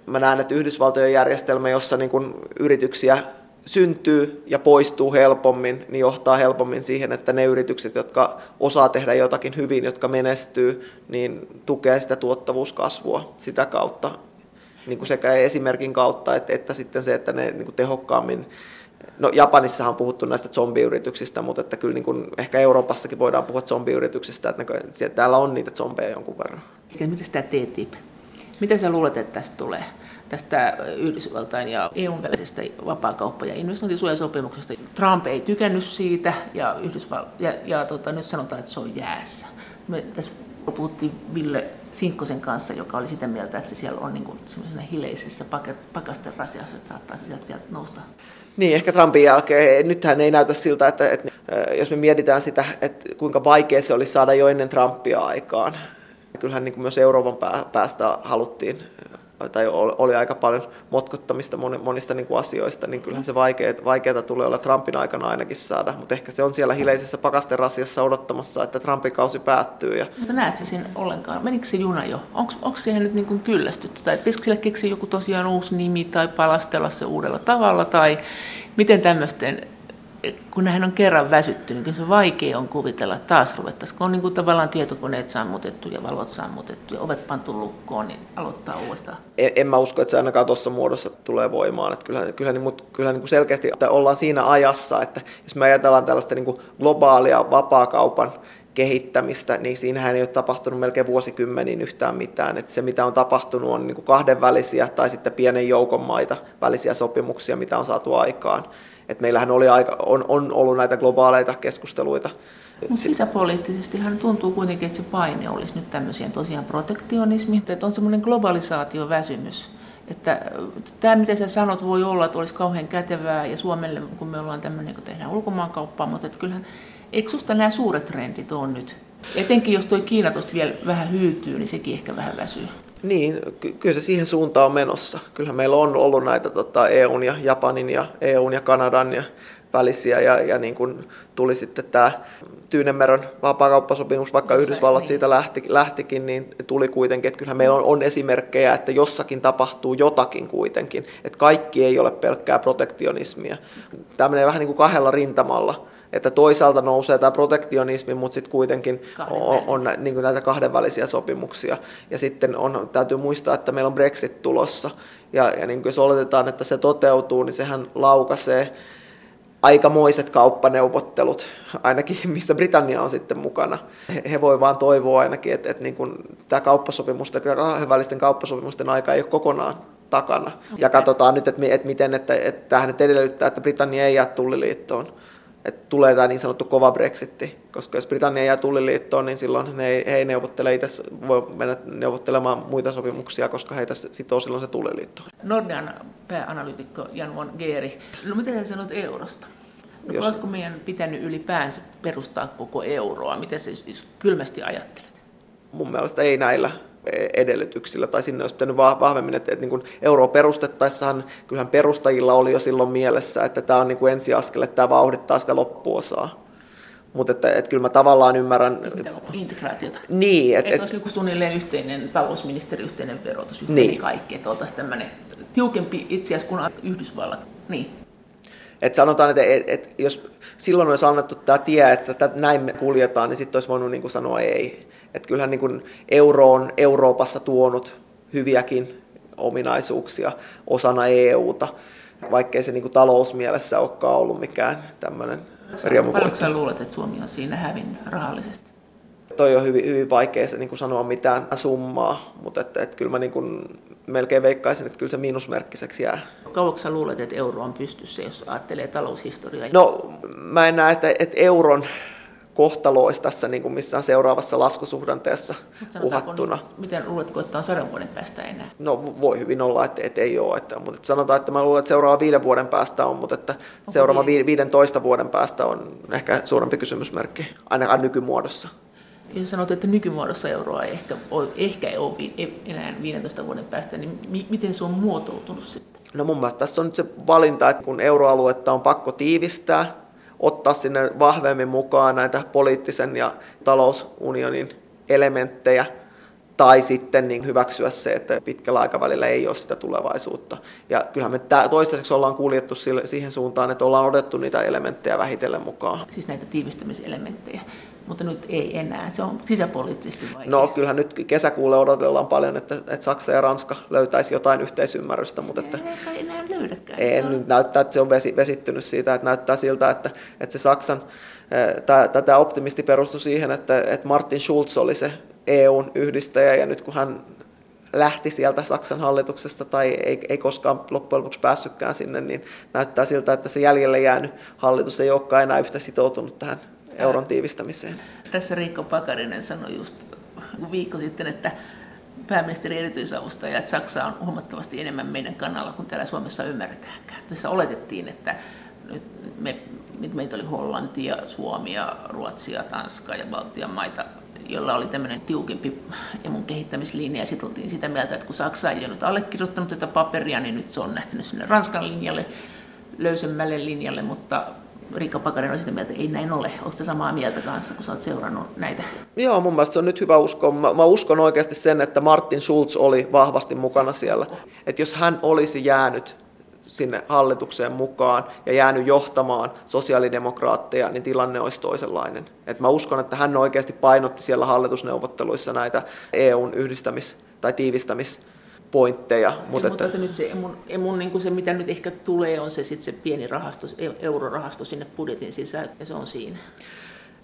[0.05, 3.23] mä näen, että Yhdysvaltojen järjestelmä, jossa niin kuin yrityksiä
[3.65, 9.55] syntyy ja poistuu helpommin, niin johtaa helpommin siihen, että ne yritykset, jotka osaa tehdä jotakin
[9.55, 14.11] hyvin, jotka menestyy, niin tukee sitä tuottavuuskasvua sitä kautta
[14.87, 18.45] niin kuin sekä esimerkin kautta, että, että sitten se, että ne niin kuin tehokkaammin
[19.19, 23.61] No Japanissahan on puhuttu näistä zombiyrityksistä, mutta että kyllä niin kuin, ehkä Euroopassakin voidaan puhua
[23.61, 24.65] zombiyrityksistä, että
[24.99, 26.61] ne, täällä on niitä zombeja jonkun verran.
[26.91, 27.93] Miten tämä TTIP?
[28.59, 29.83] Mitä sä luulet, että tästä tulee?
[30.29, 34.73] tästä Yhdysvaltain ja EUn välisestä vapaakauppa- ja investointisuojasopimuksesta.
[34.95, 39.45] Trump ei tykännyt siitä ja, Yhdysval- ja, ja tota, nyt sanotaan, että se on jäässä.
[39.87, 40.31] Me tässä
[40.75, 45.45] puhuttiin Ville Sinkkosen kanssa, joka oli sitä mieltä, että se siellä on niin semmoisena hileisessä
[45.93, 48.01] pakasten rasiassa, että saattaa se sieltä vielä nousta.
[48.57, 49.87] Niin, ehkä Trumpin jälkeen.
[49.87, 51.31] Nythän ei näytä siltä, että, että
[51.77, 55.77] jos me mietitään sitä, että kuinka vaikea se oli saada jo ennen Trumpia aikaan.
[56.39, 58.83] Kyllähän niin kuin myös Euroopan päästä haluttiin
[59.49, 64.57] tai oli aika paljon motkottamista monista niin kuin asioista, niin kyllähän se vaikeaa, tulee olla
[64.57, 69.39] Trumpin aikana ainakin saada, mutta ehkä se on siellä hileisessä pakasterasiassa odottamassa, että Trumpin kausi
[69.39, 69.97] päättyy.
[69.97, 70.05] Ja...
[70.17, 71.43] Mutta näet se siinä ollenkaan?
[71.43, 72.19] Menikö se juna jo?
[72.33, 74.01] Onko siihen nyt niin kuin kyllästytty?
[74.03, 77.85] Tai pitäisikö sille keksiä joku tosiaan uusi nimi tai palastella se uudella tavalla?
[77.85, 78.19] Tai
[78.77, 79.67] miten tämmöisten
[80.51, 83.97] kun nähän on kerran väsytty, niin kyllä se vaikea on kuvitella, että taas ruvettaisiin.
[83.97, 88.19] Kun on niin kuin tavallaan tietokoneet sammutettu ja valot sammutettu ja ovet pantu lukkoon, niin
[88.35, 89.17] aloittaa uudestaan.
[89.37, 91.93] En, en mä usko, että se ainakaan tuossa muodossa tulee voimaan.
[91.93, 95.65] Että kyllähän, kyllähän, mutta kyllähän niin kuin selkeästi että ollaan siinä ajassa, että jos me
[95.65, 98.31] ajatellaan tällaista niin kuin globaalia vapaakaupan
[98.73, 102.57] kehittämistä, niin siinähän ei ole tapahtunut melkein vuosikymmeniin yhtään mitään.
[102.57, 106.93] Että se, mitä on tapahtunut, on niin kuin kahdenvälisiä tai sitten pienen joukon maita välisiä
[106.93, 108.65] sopimuksia, mitä on saatu aikaan.
[109.09, 112.29] Et meillähän oli aika, on, on ollut näitä globaaleita keskusteluita.
[112.89, 118.19] Mutta sisäpoliittisestihan tuntuu kuitenkin, että se paine olisi nyt tämmöisiä tosiaan protektionismi, että on semmoinen
[118.19, 119.71] globalisaatioväsymys.
[120.07, 120.41] Että
[120.99, 124.61] tämä, mitä sä sanot, voi olla, että olisi kauhean kätevää ja Suomelle, kun me ollaan
[124.61, 126.65] tämmöinen, kun tehdään ulkomaankauppaa, mutta että kyllähän,
[127.13, 128.95] eikö susta nämä suuret trendit on nyt?
[129.35, 132.67] Etenkin jos tuo Kiina tuosta vielä vähän hyytyy, niin sekin ehkä vähän väsyy.
[133.03, 135.19] Niin, ky- kyllä se siihen suuntaan on menossa.
[135.33, 139.23] Kyllähän meillä on ollut näitä tota, EUn ja Japanin ja EUn ja Kanadan ja
[139.73, 142.11] välisiä ja, ja niin kuin tuli sitten tämä
[142.69, 145.07] Tyynemeren vapaakauppasopimus, vaikka Usein, Yhdysvallat niin.
[145.07, 149.93] siitä lähti, lähtikin, niin tuli kuitenkin, että kyllähän meillä on, on esimerkkejä, että jossakin tapahtuu
[149.93, 153.55] jotakin kuitenkin, että kaikki ei ole pelkkää protektionismia.
[154.17, 159.03] Tämä menee vähän niin kuin kahdella rintamalla että toisaalta nousee tämä protektionismi, mutta sitten kuitenkin
[159.29, 161.77] on, on niin kuin näitä kahdenvälisiä sopimuksia.
[162.09, 164.89] Ja sitten on, täytyy muistaa, että meillä on Brexit tulossa,
[165.33, 168.73] ja, ja niin kuin jos oletetaan, että se toteutuu, niin sehän laukaisee
[169.61, 171.45] aikamoiset kauppaneuvottelut,
[171.83, 173.77] ainakin missä Britannia on sitten mukana.
[174.15, 176.15] He, he voi vaan toivoa ainakin, että, että niin kuin
[176.49, 179.77] tämä kauppasopimusten, kahdenvälisten kauppasopimusten aika ei ole kokonaan
[180.09, 180.51] takana.
[180.77, 184.25] Ja katsotaan nyt, että, että miten, että, että tämähän nyt edellyttää, että Britannia ei jää
[184.25, 185.13] tulliliittoon
[185.65, 189.87] että tulee tämä niin sanottu kova brexitti, koska jos Britannia jää tulliliittoon, niin silloin he
[189.87, 194.67] ei, he ei neuvottele itse, voi mennä neuvottelemaan muita sopimuksia, koska heitä sitoo silloin se
[194.67, 195.23] tulliliitto.
[195.43, 195.93] Nordean
[196.27, 199.47] pääanalyytikko Jan von Geeri, no mitä sä sanot eurosta?
[200.07, 200.25] No, jos...
[200.25, 203.37] Oletko meidän pitänyt ylipäänsä perustaa koko euroa?
[203.37, 205.23] Miten se siis kylmästi ajattelet?
[205.71, 206.71] Mun mielestä ei näillä
[207.33, 212.51] edellytyksillä, tai sinne olisi pitänyt vahvemmin, että, että niin kuin euroa perustettaessahan kyllähän perustajilla oli
[212.51, 216.43] jo silloin mielessä, että tämä on niin kuin ensiaskel, että tämä vauhdittaa sitä loppuosaa.
[217.13, 218.77] Mutta että, että kyllä mä tavallaan ymmärrän...
[219.33, 219.99] Integraatiota.
[220.09, 220.57] Niin.
[220.57, 224.01] Että et, olisi niin suunnilleen yhteinen talousministeri, yhteinen verotus, yhteinen niin.
[224.01, 225.11] kaikki, että oltaisiin tämmöinen
[225.53, 227.39] tiukempi itse asiassa kuin Yhdysvallat.
[227.69, 227.89] Niin.
[228.81, 233.29] Et sanotaan, että et, et, jos silloin olisi annettu tämä tie, että näin me kuljetaan,
[233.29, 234.87] niin sitten olisi voinut niin kuin sanoa ei.
[235.13, 237.95] Että kyllähän niin kuin euro on Euroopassa tuonut
[238.33, 239.01] hyviäkin
[239.37, 240.31] ominaisuuksia
[240.67, 241.67] osana EUta,
[242.31, 245.39] vaikkei se niin kuin talousmielessä olekaan ollut mikään tämmöinen
[246.11, 248.71] Paljonko sä luulet, että Suomi on siinä hävinnyt rahallisesti?
[249.37, 253.11] Toi on hyvin, hyvin vaikea se, niin kuin sanoa mitään summaa, mutta että, että kyllä
[253.11, 256.19] mä niin kuin melkein veikkaisin, että kyllä se miinusmerkkiseksi jää.
[256.51, 259.69] Kauanko sä luulet, että euro on pystyssä, jos ajattelee taloushistoriaa?
[259.71, 261.85] No mä en näe, että, että euron
[262.53, 265.55] kohtalo olisi tässä niin kuin missään seuraavassa laskusuhdanteessa
[266.01, 266.55] uhattuna.
[266.55, 268.69] Nyt, miten luuletko, että on sadan vuoden päästä enää?
[268.79, 270.57] No voi hyvin olla, että, että ei ole.
[270.57, 273.53] Että, mutta että sanotaan, että mä luulen, että seuraava viiden vuoden päästä on, mutta että
[273.53, 274.45] Onko seuraava niin?
[274.45, 278.69] 15 vuoden päästä on ehkä suurempi kysymysmerkki, ainakaan nykymuodossa.
[279.33, 282.15] Jos sanot, että nykymuodossa euroa ei ehkä, ole, ehkä ei ole
[282.65, 286.01] enää 15 vuoden päästä, niin mi- miten se on muotoutunut sitten?
[286.13, 290.02] No mun mielestä tässä on nyt se valinta, että kun euroaluetta on pakko tiivistää,
[290.43, 294.69] ottaa sinne vahvemmin mukaan näitä poliittisen ja talousunionin
[295.09, 295.85] elementtejä,
[296.57, 300.57] tai sitten niin hyväksyä se, että pitkällä aikavälillä ei ole sitä tulevaisuutta.
[300.89, 301.39] Ja kyllähän me
[301.69, 306.05] toistaiseksi ollaan kuljettu siihen suuntaan, että ollaan otettu niitä elementtejä vähitellen mukaan.
[306.09, 307.61] Siis näitä tiivistymiselementtejä,
[308.07, 309.09] mutta nyt ei enää.
[309.09, 310.51] Se on sisäpoliittisesti vaikea.
[310.51, 315.41] No kyllähän nyt kesäkuulle odotellaan paljon, että, että Saksa ja Ranska löytäisi jotain yhteisymmärrystä.
[315.41, 315.77] Mutta että...
[315.77, 316.99] Ei, ei enää löydäkään.
[316.99, 320.59] Ei, nyt näyttää, että se on vesi, vesittynyt siitä, että näyttää siltä, että, että se
[320.59, 321.03] Saksan,
[322.25, 325.13] tämä optimisti perustui siihen, että, että Martin Schulz oli se
[325.47, 327.25] EUn yhdistäjä, ja nyt kun hän
[327.93, 332.43] lähti sieltä Saksan hallituksesta tai ei, ei koskaan loppujen lopuksi päässytkään sinne, niin
[332.73, 336.59] näyttää siltä, että se jäljelle jäänyt hallitus ei olekaan enää yhtä sitoutunut tähän
[336.97, 337.99] euron tiivistämiseen.
[338.31, 339.95] Tässä Riikka Pakarinen sanoi just
[340.71, 341.51] viikko sitten, että
[342.27, 347.21] pääministeri erityisavustaja, että Saksa on huomattavasti enemmän meidän kannalla kuin täällä Suomessa ymmärretäänkään.
[347.29, 348.35] Tässä oletettiin, että
[348.91, 349.03] nyt
[349.39, 349.59] me,
[350.13, 354.05] meitä oli Hollantia, Suomia, Ruotsia, Tanska ja Baltian maita,
[354.47, 355.81] jolla oli tämmöinen tiukempi
[356.23, 357.21] emun kehittämislinja.
[357.21, 360.55] Ja sitten oltiin sitä mieltä, että kun Saksa ei ole nyt allekirjoittanut tätä paperia, niin
[360.55, 362.25] nyt se on nähtynyt sinne Ranskan linjalle,
[362.97, 364.47] löysemmälle linjalle, mutta
[364.95, 366.51] Riikka Pakarin on sitä mieltä, että ei näin ole.
[366.75, 368.83] Se samaa mieltä kanssa, kun oot seurannut näitä?
[369.15, 370.51] Joo, mun mielestä se on nyt hyvä uskoa.
[370.51, 374.25] Mä, mä uskon oikeasti sen, että Martin Schulz oli vahvasti mukana siellä.
[374.67, 376.15] Että jos hän olisi jäänyt
[376.61, 382.25] sinne hallitukseen mukaan ja jäänyt johtamaan sosiaalidemokraatteja, niin tilanne olisi toisenlainen.
[382.47, 385.81] Et mä uskon, että hän oikeasti painotti siellä hallitusneuvotteluissa näitä
[386.13, 388.32] EUn yhdistämis- tai tiivistämis-
[388.73, 389.33] pointteja.
[389.49, 389.85] Mutta että...
[389.85, 392.91] että nyt se, emun, emun, niin se, mitä nyt ehkä tulee, on se, sit se
[392.91, 393.67] pieni rahasto,
[393.99, 396.37] eurorahasto sinne budjetin sisään, ja se on siinä.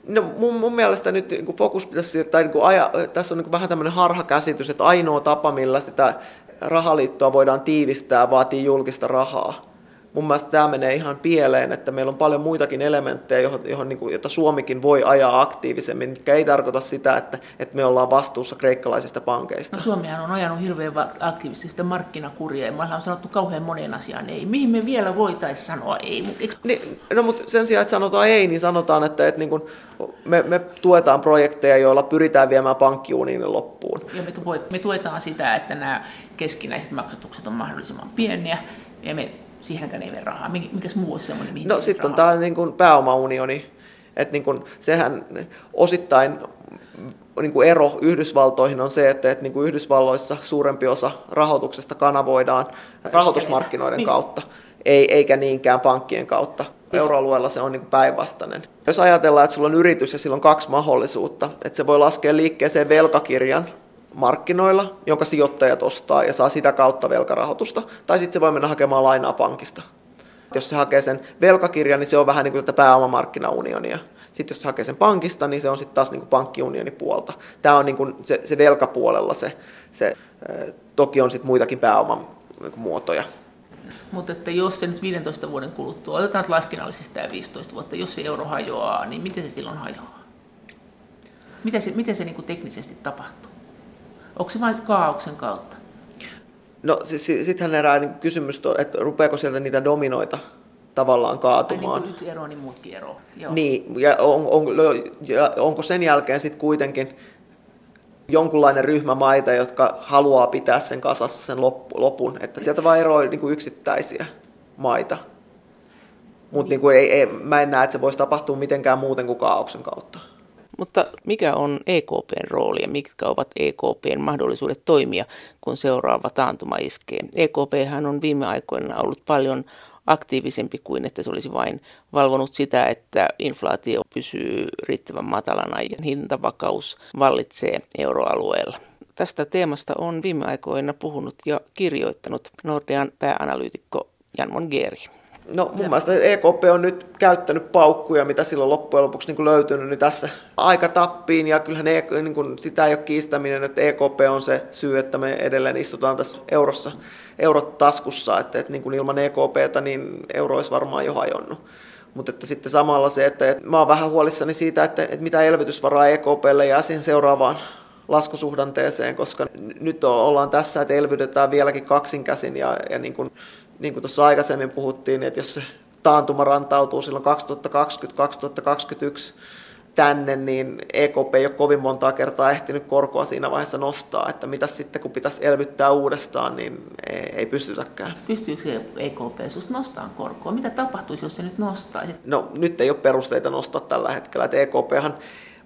[0.08, 3.70] No mun, mun mielestä nyt niin fokus pitäisi, tai niin aja, tässä on niin vähän
[3.70, 6.14] tämmöinen harhakäsitys, että ainoa tapa, millä sitä
[6.62, 9.69] rahaliittoa voidaan tiivistää, vaatii julkista rahaa
[10.14, 14.00] mun mielestä tämä menee ihan pieleen, että meillä on paljon muitakin elementtejä, johon, johon, niin
[14.00, 18.56] kuin, jota Suomikin voi ajaa aktiivisemmin, mikä ei tarkoita sitä, että, että me ollaan vastuussa
[18.56, 19.78] kreikkalaisista pankeista.
[19.78, 24.46] No Suomihan on ajanut hirveän aktiivisesti markkinakuria, ja meillä on sanottu kauhean monen asiaan ei.
[24.46, 26.22] Mihin me vielä voitaisiin sanoa ei?
[26.22, 29.62] Mutta niin, no mutta sen sijaan, että sanotaan ei, niin sanotaan, että, että niin kuin
[30.26, 34.02] me, me tuetaan projekteja, joilla pyritään viemään pankkiuniinin loppuun.
[34.14, 36.04] Ja me, me tuetaan sitä, että nämä
[36.38, 38.58] keskinäiset maksatukset on mahdollisimman pieniä,
[39.04, 39.30] ja me
[39.62, 40.50] siihenkään ei mene rahaa.
[40.50, 43.72] Mikäs muu olisi semmoinen, mihin No sitten on tämä niin kuin pääomaunioni,
[44.16, 45.26] että niin kuin, sehän
[45.74, 46.40] osittain
[47.42, 52.66] niin kuin ero Yhdysvaltoihin on se, että, että niin kuin Yhdysvalloissa suurempi osa rahoituksesta kanavoidaan
[53.04, 54.08] rahoitusmarkkinoiden niin.
[54.08, 54.42] kautta,
[54.86, 56.66] ei, eikä niinkään pankkien kautta.
[56.94, 58.64] Euroalueella se on niin päinvastainen.
[58.88, 62.36] Jos ajatellaan, että sulla on yritys ja sillä on kaksi mahdollisuutta, että se voi laskea
[62.36, 63.70] liikkeeseen velkakirjan,
[64.14, 69.04] markkinoilla, jonka sijoittajat ostaa ja saa sitä kautta velkarahoitusta, tai sitten se voi mennä hakemaan
[69.04, 69.82] lainaa pankista.
[70.56, 74.00] Jos se hakee sen velkakirjan, niin se on vähän niin kuin tätä pääomamarkkinaunionia.
[74.32, 77.34] Sitten jos se hakee sen pankista, niin se on sitten taas niin kuin pankkiunionin puolta.
[77.62, 79.58] Tämä on niin kuin se, se velkapuolella se,
[79.92, 80.18] se
[80.96, 83.24] toki on sitten muitakin pääomamuotoja.
[84.12, 88.22] Mutta että jos se nyt 15 vuoden kuluttua, otetaan laskennallisesti tämä 15 vuotta, jos se
[88.22, 90.20] euro hajoaa, niin miten se silloin hajoaa?
[91.64, 93.49] Miten se, miten se niin kuin teknisesti tapahtuu?
[94.40, 95.78] Onko se vain kaauksen kautta?
[96.84, 100.38] No sittenhän herää niin kysymys, että rupeako sieltä niitä dominoita
[100.96, 101.94] tavallaan kaatumaan.
[101.94, 103.18] Ai niin yksi ero, niin muutkin ero.
[103.38, 103.54] Joo.
[103.54, 104.66] Niin, ja, on, on,
[105.22, 107.18] ja onko sen jälkeen sitten kuitenkin
[108.28, 111.62] jonkunlainen ryhmä maita, jotka haluaa pitää sen kasassa sen
[111.94, 114.26] lopun, että sieltä vaan eroaa niin kuin yksittäisiä
[114.78, 115.18] maita.
[116.52, 116.82] Mutta niin.
[116.82, 120.20] niin mä en näe, että se voisi tapahtua mitenkään muuten kuin kaauksen kautta.
[120.78, 125.26] Mutta mikä on EKPn rooli ja mitkä ovat EKPn mahdollisuudet toimia,
[125.62, 127.20] kun seuraava taantuma iskee?
[127.36, 127.74] EKP
[128.08, 129.66] on viime aikoina ollut paljon
[130.08, 131.82] aktiivisempi kuin että se olisi vain
[132.14, 138.78] valvonut sitä, että inflaatio pysyy riittävän matalana ja hintavakaus vallitsee euroalueella.
[139.16, 145.19] Tästä teemasta on viime aikoina puhunut ja kirjoittanut Nordean pääanalyytikko Jan Mongeri.
[145.56, 145.90] No mun ja.
[145.90, 150.30] mielestä EKP on nyt käyttänyt paukkuja, mitä silloin loppujen lopuksi niin kuin löytynyt niin tässä
[150.58, 155.00] aikatappiin, ja kyllähän ne, niin kuin, sitä ei ole kiistäminen, että EKP on se syy,
[155.00, 156.92] että me edelleen istutaan tässä eurossa,
[157.40, 161.66] eurot taskussa, että, että niin kuin ilman EKPtä niin euro olisi varmaan jo hajonnut.
[162.14, 165.42] Mutta että sitten samalla se, että, että mä oon vähän huolissani siitä, että, että mitä
[165.42, 167.58] elvytysvaraa EKPlle jää siihen seuraavaan
[168.08, 169.48] laskusuhdanteeseen, koska
[169.80, 173.32] nyt ollaan tässä, että elvytetään vieläkin kaksinkäsin ja, ja niin kuin
[173.80, 175.64] niin kuin tuossa aikaisemmin puhuttiin, että jos se
[176.04, 177.30] taantuma rantautuu silloin 2020-2021
[179.96, 184.68] tänne, niin EKP ei ole kovin montaa kertaa ehtinyt korkoa siinä vaiheessa nostaa, että mitä
[184.68, 186.84] sitten kun pitäisi elvyttää uudestaan, niin
[187.34, 188.14] ei pystytäkään.
[188.28, 190.52] Pystyykö se EKP sinusta nostamaan korkoa?
[190.52, 192.14] Mitä tapahtuisi, jos se nyt nostaisi?
[192.26, 195.18] No nyt ei ole perusteita nostaa tällä hetkellä, että EKPhan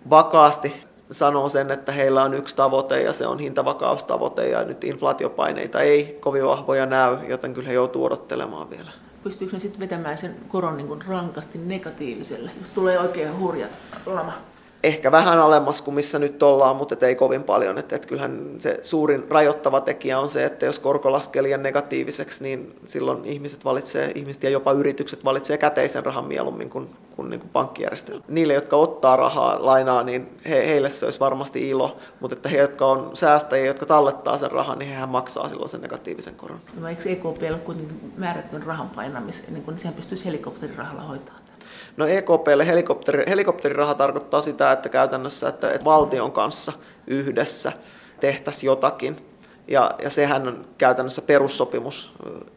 [0.09, 5.81] vakaasti sanoo sen, että heillä on yksi tavoite ja se on hintavakaustavoite ja nyt inflaatiopaineita
[5.81, 8.91] ei kovin vahvoja näy, joten kyllä he joutuu odottelemaan vielä.
[9.23, 13.67] Pystyykö ne sitten vetämään sen koron niin rankasti negatiiviselle, jos tulee oikein hurja
[14.05, 14.33] lama?
[14.83, 17.77] Ehkä vähän alemmas kuin missä nyt ollaan, mutta ei kovin paljon.
[17.77, 22.43] Et, et kyllähän se suurin rajoittava tekijä on se, että jos korko laskee liian negatiiviseksi,
[22.43, 27.39] niin silloin ihmiset valitsee, ihmiset ja jopa yritykset valitsee käteisen rahan mieluummin kuin, kuin, niin
[27.39, 28.23] kuin pankkijärjestelmä.
[28.27, 32.57] Niille, jotka ottaa rahaa, lainaa, niin he, heille se olisi varmasti ilo, mutta että he,
[32.57, 36.59] jotka on säästäjiä, jotka tallettaa sen rahan, niin hehän maksaa silloin sen negatiivisen koron.
[36.79, 41.42] No, eikö EKP ole kuitenkin määrätty rahan painamis, niin kuin sehän pystyisi helikopterirahalla hoitamaan?
[41.97, 46.73] No EKPlle helikopteri, helikopteriraha tarkoittaa sitä, että käytännössä että, että valtion kanssa
[47.07, 47.71] yhdessä
[48.19, 49.25] tehtäisiin jotakin.
[49.67, 52.13] Ja, ja sehän on käytännössä perussopimus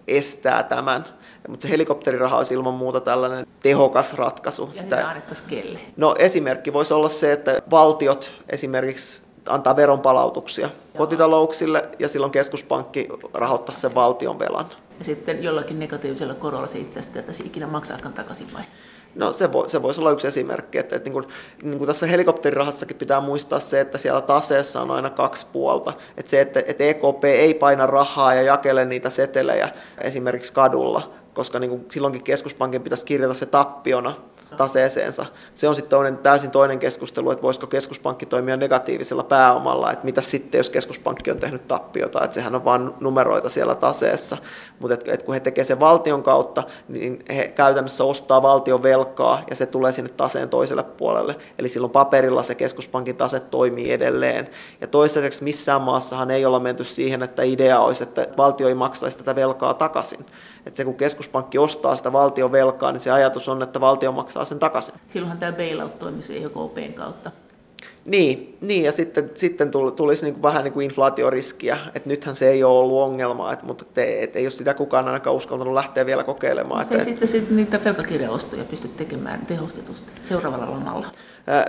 [0.09, 1.05] estää tämän.
[1.49, 4.71] Mutta se helikopteriraha olisi ilman muuta tällainen tehokas ratkaisu.
[4.75, 5.17] Ja sitä
[5.49, 5.79] kelle?
[5.97, 10.73] No esimerkki voisi olla se, että valtiot esimerkiksi antaa veronpalautuksia Joo.
[10.97, 14.67] kotitalouksille ja silloin keskuspankki rahoittaa sen valtion velan.
[14.99, 18.63] Ja sitten jollakin negatiivisella korolla se itse asiassa ikinä maksaakaan takaisin vai?
[19.17, 21.29] No se, voi, se voisi olla yksi esimerkki, että, että niin kuin,
[21.63, 25.93] niin kuin tässä helikopterirahassakin pitää muistaa se, että siellä taseessa on aina kaksi puolta.
[26.17, 31.59] Että se, että, että EKP ei paina rahaa ja jakele niitä setelejä esimerkiksi kadulla, koska
[31.59, 34.15] niin kuin silloinkin keskuspankin pitäisi kirjata se tappiona
[34.57, 35.27] taseeseensa.
[35.55, 40.21] Se on sitten toinen, täysin toinen keskustelu, että voisiko keskuspankki toimia negatiivisella pääomalla, että mitä
[40.21, 44.37] sitten, jos keskuspankki on tehnyt tappiota, että sehän on vain numeroita siellä taseessa.
[44.79, 49.45] Mutta et, et kun he tekevät sen valtion kautta, niin he käytännössä ostaa valtion velkaa
[49.51, 51.37] ja se tulee sinne taseen toiselle puolelle.
[51.59, 54.49] Eli silloin paperilla se keskuspankin tase toimii edelleen.
[54.81, 59.19] Ja toistaiseksi missään maassahan ei olla menty siihen, että idea olisi, että valtio ei maksaisi
[59.19, 60.27] tätä velkaa takaisin.
[60.67, 64.45] Että se kun keskuspankki ostaa sitä valtion velkaa, niin se ajatus on, että valtio maksaa
[64.45, 64.95] sen takaisin.
[65.13, 67.31] Silloinhan tämä bailout toimisi EKPn kautta.
[68.05, 72.49] Niin, niin ja sitten, sitten tulisi niin kuin vähän niin kuin inflaatioriskiä, että nythän se
[72.49, 76.07] ei ole ollut ongelma, että, mutta te, et ei ole sitä kukaan ainakaan uskaltanut lähteä
[76.07, 76.81] vielä kokeilemaan.
[76.81, 81.07] No se että, sitten, sitten niitä velkakirjaostoja pysty tekemään tehostetusti seuraavalla lamalla.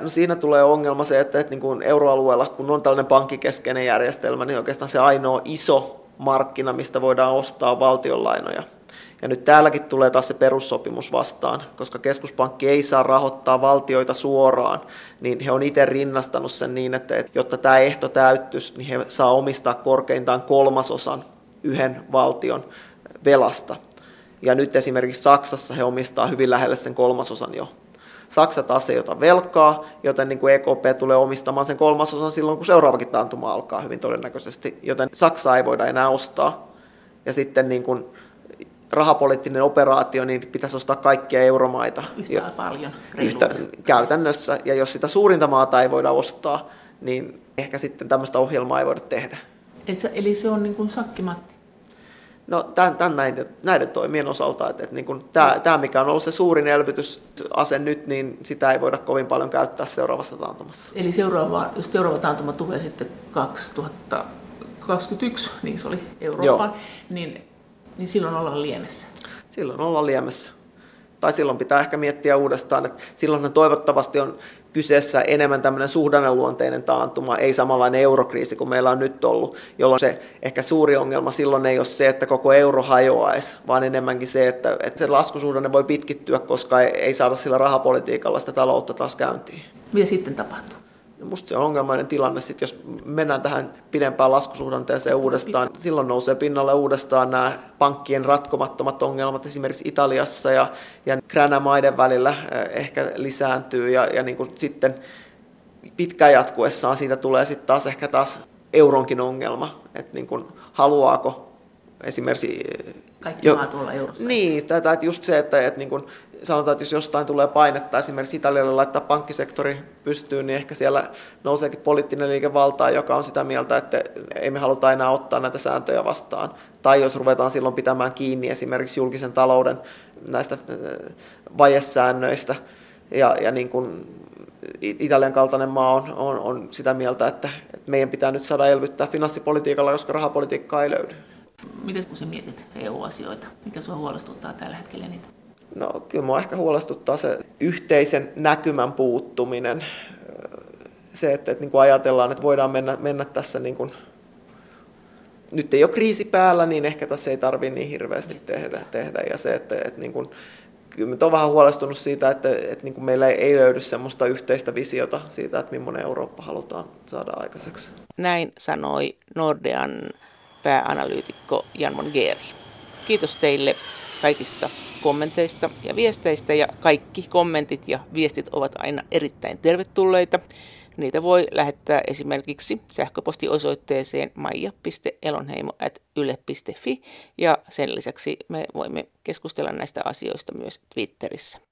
[0.01, 4.45] No siinä tulee ongelma se, että, että niin kuin euroalueella, kun on tällainen pankkikeskeinen järjestelmä,
[4.45, 8.63] niin oikeastaan se ainoa iso markkina, mistä voidaan ostaa valtionlainoja.
[9.21, 14.81] Ja nyt täälläkin tulee taas se perussopimus vastaan, koska keskuspankki ei saa rahoittaa valtioita suoraan,
[15.21, 19.33] niin he on itse rinnastanut sen niin, että jotta tämä ehto täyttyisi, niin he saa
[19.33, 21.25] omistaa korkeintaan kolmasosan
[21.63, 22.65] yhden valtion
[23.25, 23.75] velasta.
[24.41, 27.69] Ja nyt esimerkiksi Saksassa he omistaa hyvin lähelle sen kolmasosan jo.
[28.29, 32.65] Saksa taas ei ota velkaa, joten niin kuin EKP tulee omistamaan sen kolmasosan silloin, kun
[32.65, 36.67] seuraavakin taantuma alkaa hyvin todennäköisesti, joten Saksaa ei voida enää ostaa.
[37.25, 38.05] Ja sitten niin kuin
[38.91, 42.03] rahapoliittinen operaatio, niin pitäisi ostaa kaikkia euromaita.
[42.17, 42.91] Yhtä jo, paljon.
[43.17, 43.49] Yhtä,
[43.83, 44.59] käytännössä.
[44.65, 46.69] Ja jos sitä suurinta maata ei voida ostaa,
[47.01, 49.37] niin ehkä sitten tämmöistä ohjelmaa ei voida tehdä.
[49.87, 51.57] Et sä, eli se on niin kuin sakkimatti?
[52.47, 56.09] No tämän, tämän näiden, näiden toimien osalta, että, että niin kuin tämä, tämä, mikä on
[56.09, 60.89] ollut se suurin elvytysase nyt, niin sitä ei voida kovin paljon käyttää seuraavassa taantumassa.
[60.95, 66.77] Eli seuraava, jos seuraava taantuma tulee sitten 2021, niin se oli Euroopan, Joo.
[67.09, 67.47] niin
[67.97, 69.07] niin silloin ollaan liemessä.
[69.49, 70.49] Silloin ollaan liemessä.
[71.19, 74.37] Tai silloin pitää ehkä miettiä uudestaan, että silloin toivottavasti on
[74.73, 80.19] kyseessä enemmän tämmöinen suhdanneluonteinen taantuma, ei samanlainen eurokriisi kuin meillä on nyt ollut, jolloin se
[80.41, 84.77] ehkä suuri ongelma silloin ei ole se, että koko euro hajoaisi, vaan enemmänkin se, että,
[84.83, 89.61] että se laskusuhdanne voi pitkittyä, koska ei, ei saada sillä rahapolitiikalla sitä taloutta taas käyntiin.
[89.93, 90.86] Mitä sitten tapahtuu?
[91.23, 95.69] Musta se on ongelmainen tilanne, sit jos mennään tähän pidempään laskusuhdanteeseen uudestaan.
[95.79, 100.71] Silloin nousee pinnalle uudestaan nämä pankkien ratkomattomat ongelmat esimerkiksi Italiassa ja,
[101.05, 104.95] ja kränämaiden välillä eh, ehkä lisääntyy ja, ja niin kuin sitten
[105.97, 108.39] pitkään jatkuessaan siitä tulee sitten taas ehkä taas
[108.73, 111.51] euronkin ongelma, että niin kuin haluaako
[112.03, 112.63] esimerkiksi...
[112.87, 114.27] Eh, Kaikki jo, maat olla eurossa.
[114.27, 116.03] Niin, tai, tai just se, että, että niin kuin
[116.43, 121.03] sanotaan, että jos jostain tulee painetta esimerkiksi Italialle laittaa pankkisektori pystyyn, niin ehkä siellä
[121.43, 124.03] nouseekin poliittinen liikevalta, joka on sitä mieltä, että
[124.35, 126.53] ei me haluta enää ottaa näitä sääntöjä vastaan.
[126.81, 129.77] Tai jos ruvetaan silloin pitämään kiinni esimerkiksi julkisen talouden
[130.27, 131.15] näistä äh,
[131.57, 132.55] vajesäännöistä,
[133.11, 134.17] ja, ja niin kuin
[134.81, 139.07] Italian kaltainen maa on, on, on sitä mieltä, että, että meidän pitää nyt saada elvyttää
[139.07, 141.15] finanssipolitiikalla, koska rahapolitiikkaa ei löydy.
[141.83, 143.47] Miten kun sä mietit EU-asioita?
[143.65, 145.36] Mikä sinua huolestuttaa tällä hetkellä niitä?
[145.79, 149.85] No kyllä minua ehkä huolestuttaa se yhteisen näkymän puuttuminen.
[151.13, 153.91] Se, että, että niin kuin ajatellaan, että voidaan mennä, mennä tässä niin kuin,
[155.51, 158.81] nyt ei ole kriisi päällä, niin ehkä tässä ei tarvitse niin hirveästi tehdä.
[158.91, 159.19] tehdä.
[159.29, 160.29] Ja se, että, että niin kuin,
[160.89, 165.21] kyllä olen vähän huolestunut siitä, että, että niin kuin meillä ei löydy sellaista yhteistä visiota
[165.29, 167.91] siitä, että millainen Eurooppa halutaan saada aikaiseksi.
[168.17, 170.01] Näin sanoi Nordean
[170.63, 172.39] pääanalyytikko Jan Mongeri.
[173.07, 173.75] Kiitos teille
[174.21, 174.69] kaikista
[175.01, 180.39] kommenteista ja viesteistä ja kaikki kommentit ja viestit ovat aina erittäin tervetulleita.
[180.97, 187.01] Niitä voi lähettää esimerkiksi sähköpostiosoitteeseen maija.elonheimo.yle.fi
[187.37, 191.66] ja sen lisäksi me voimme keskustella näistä asioista myös Twitterissä.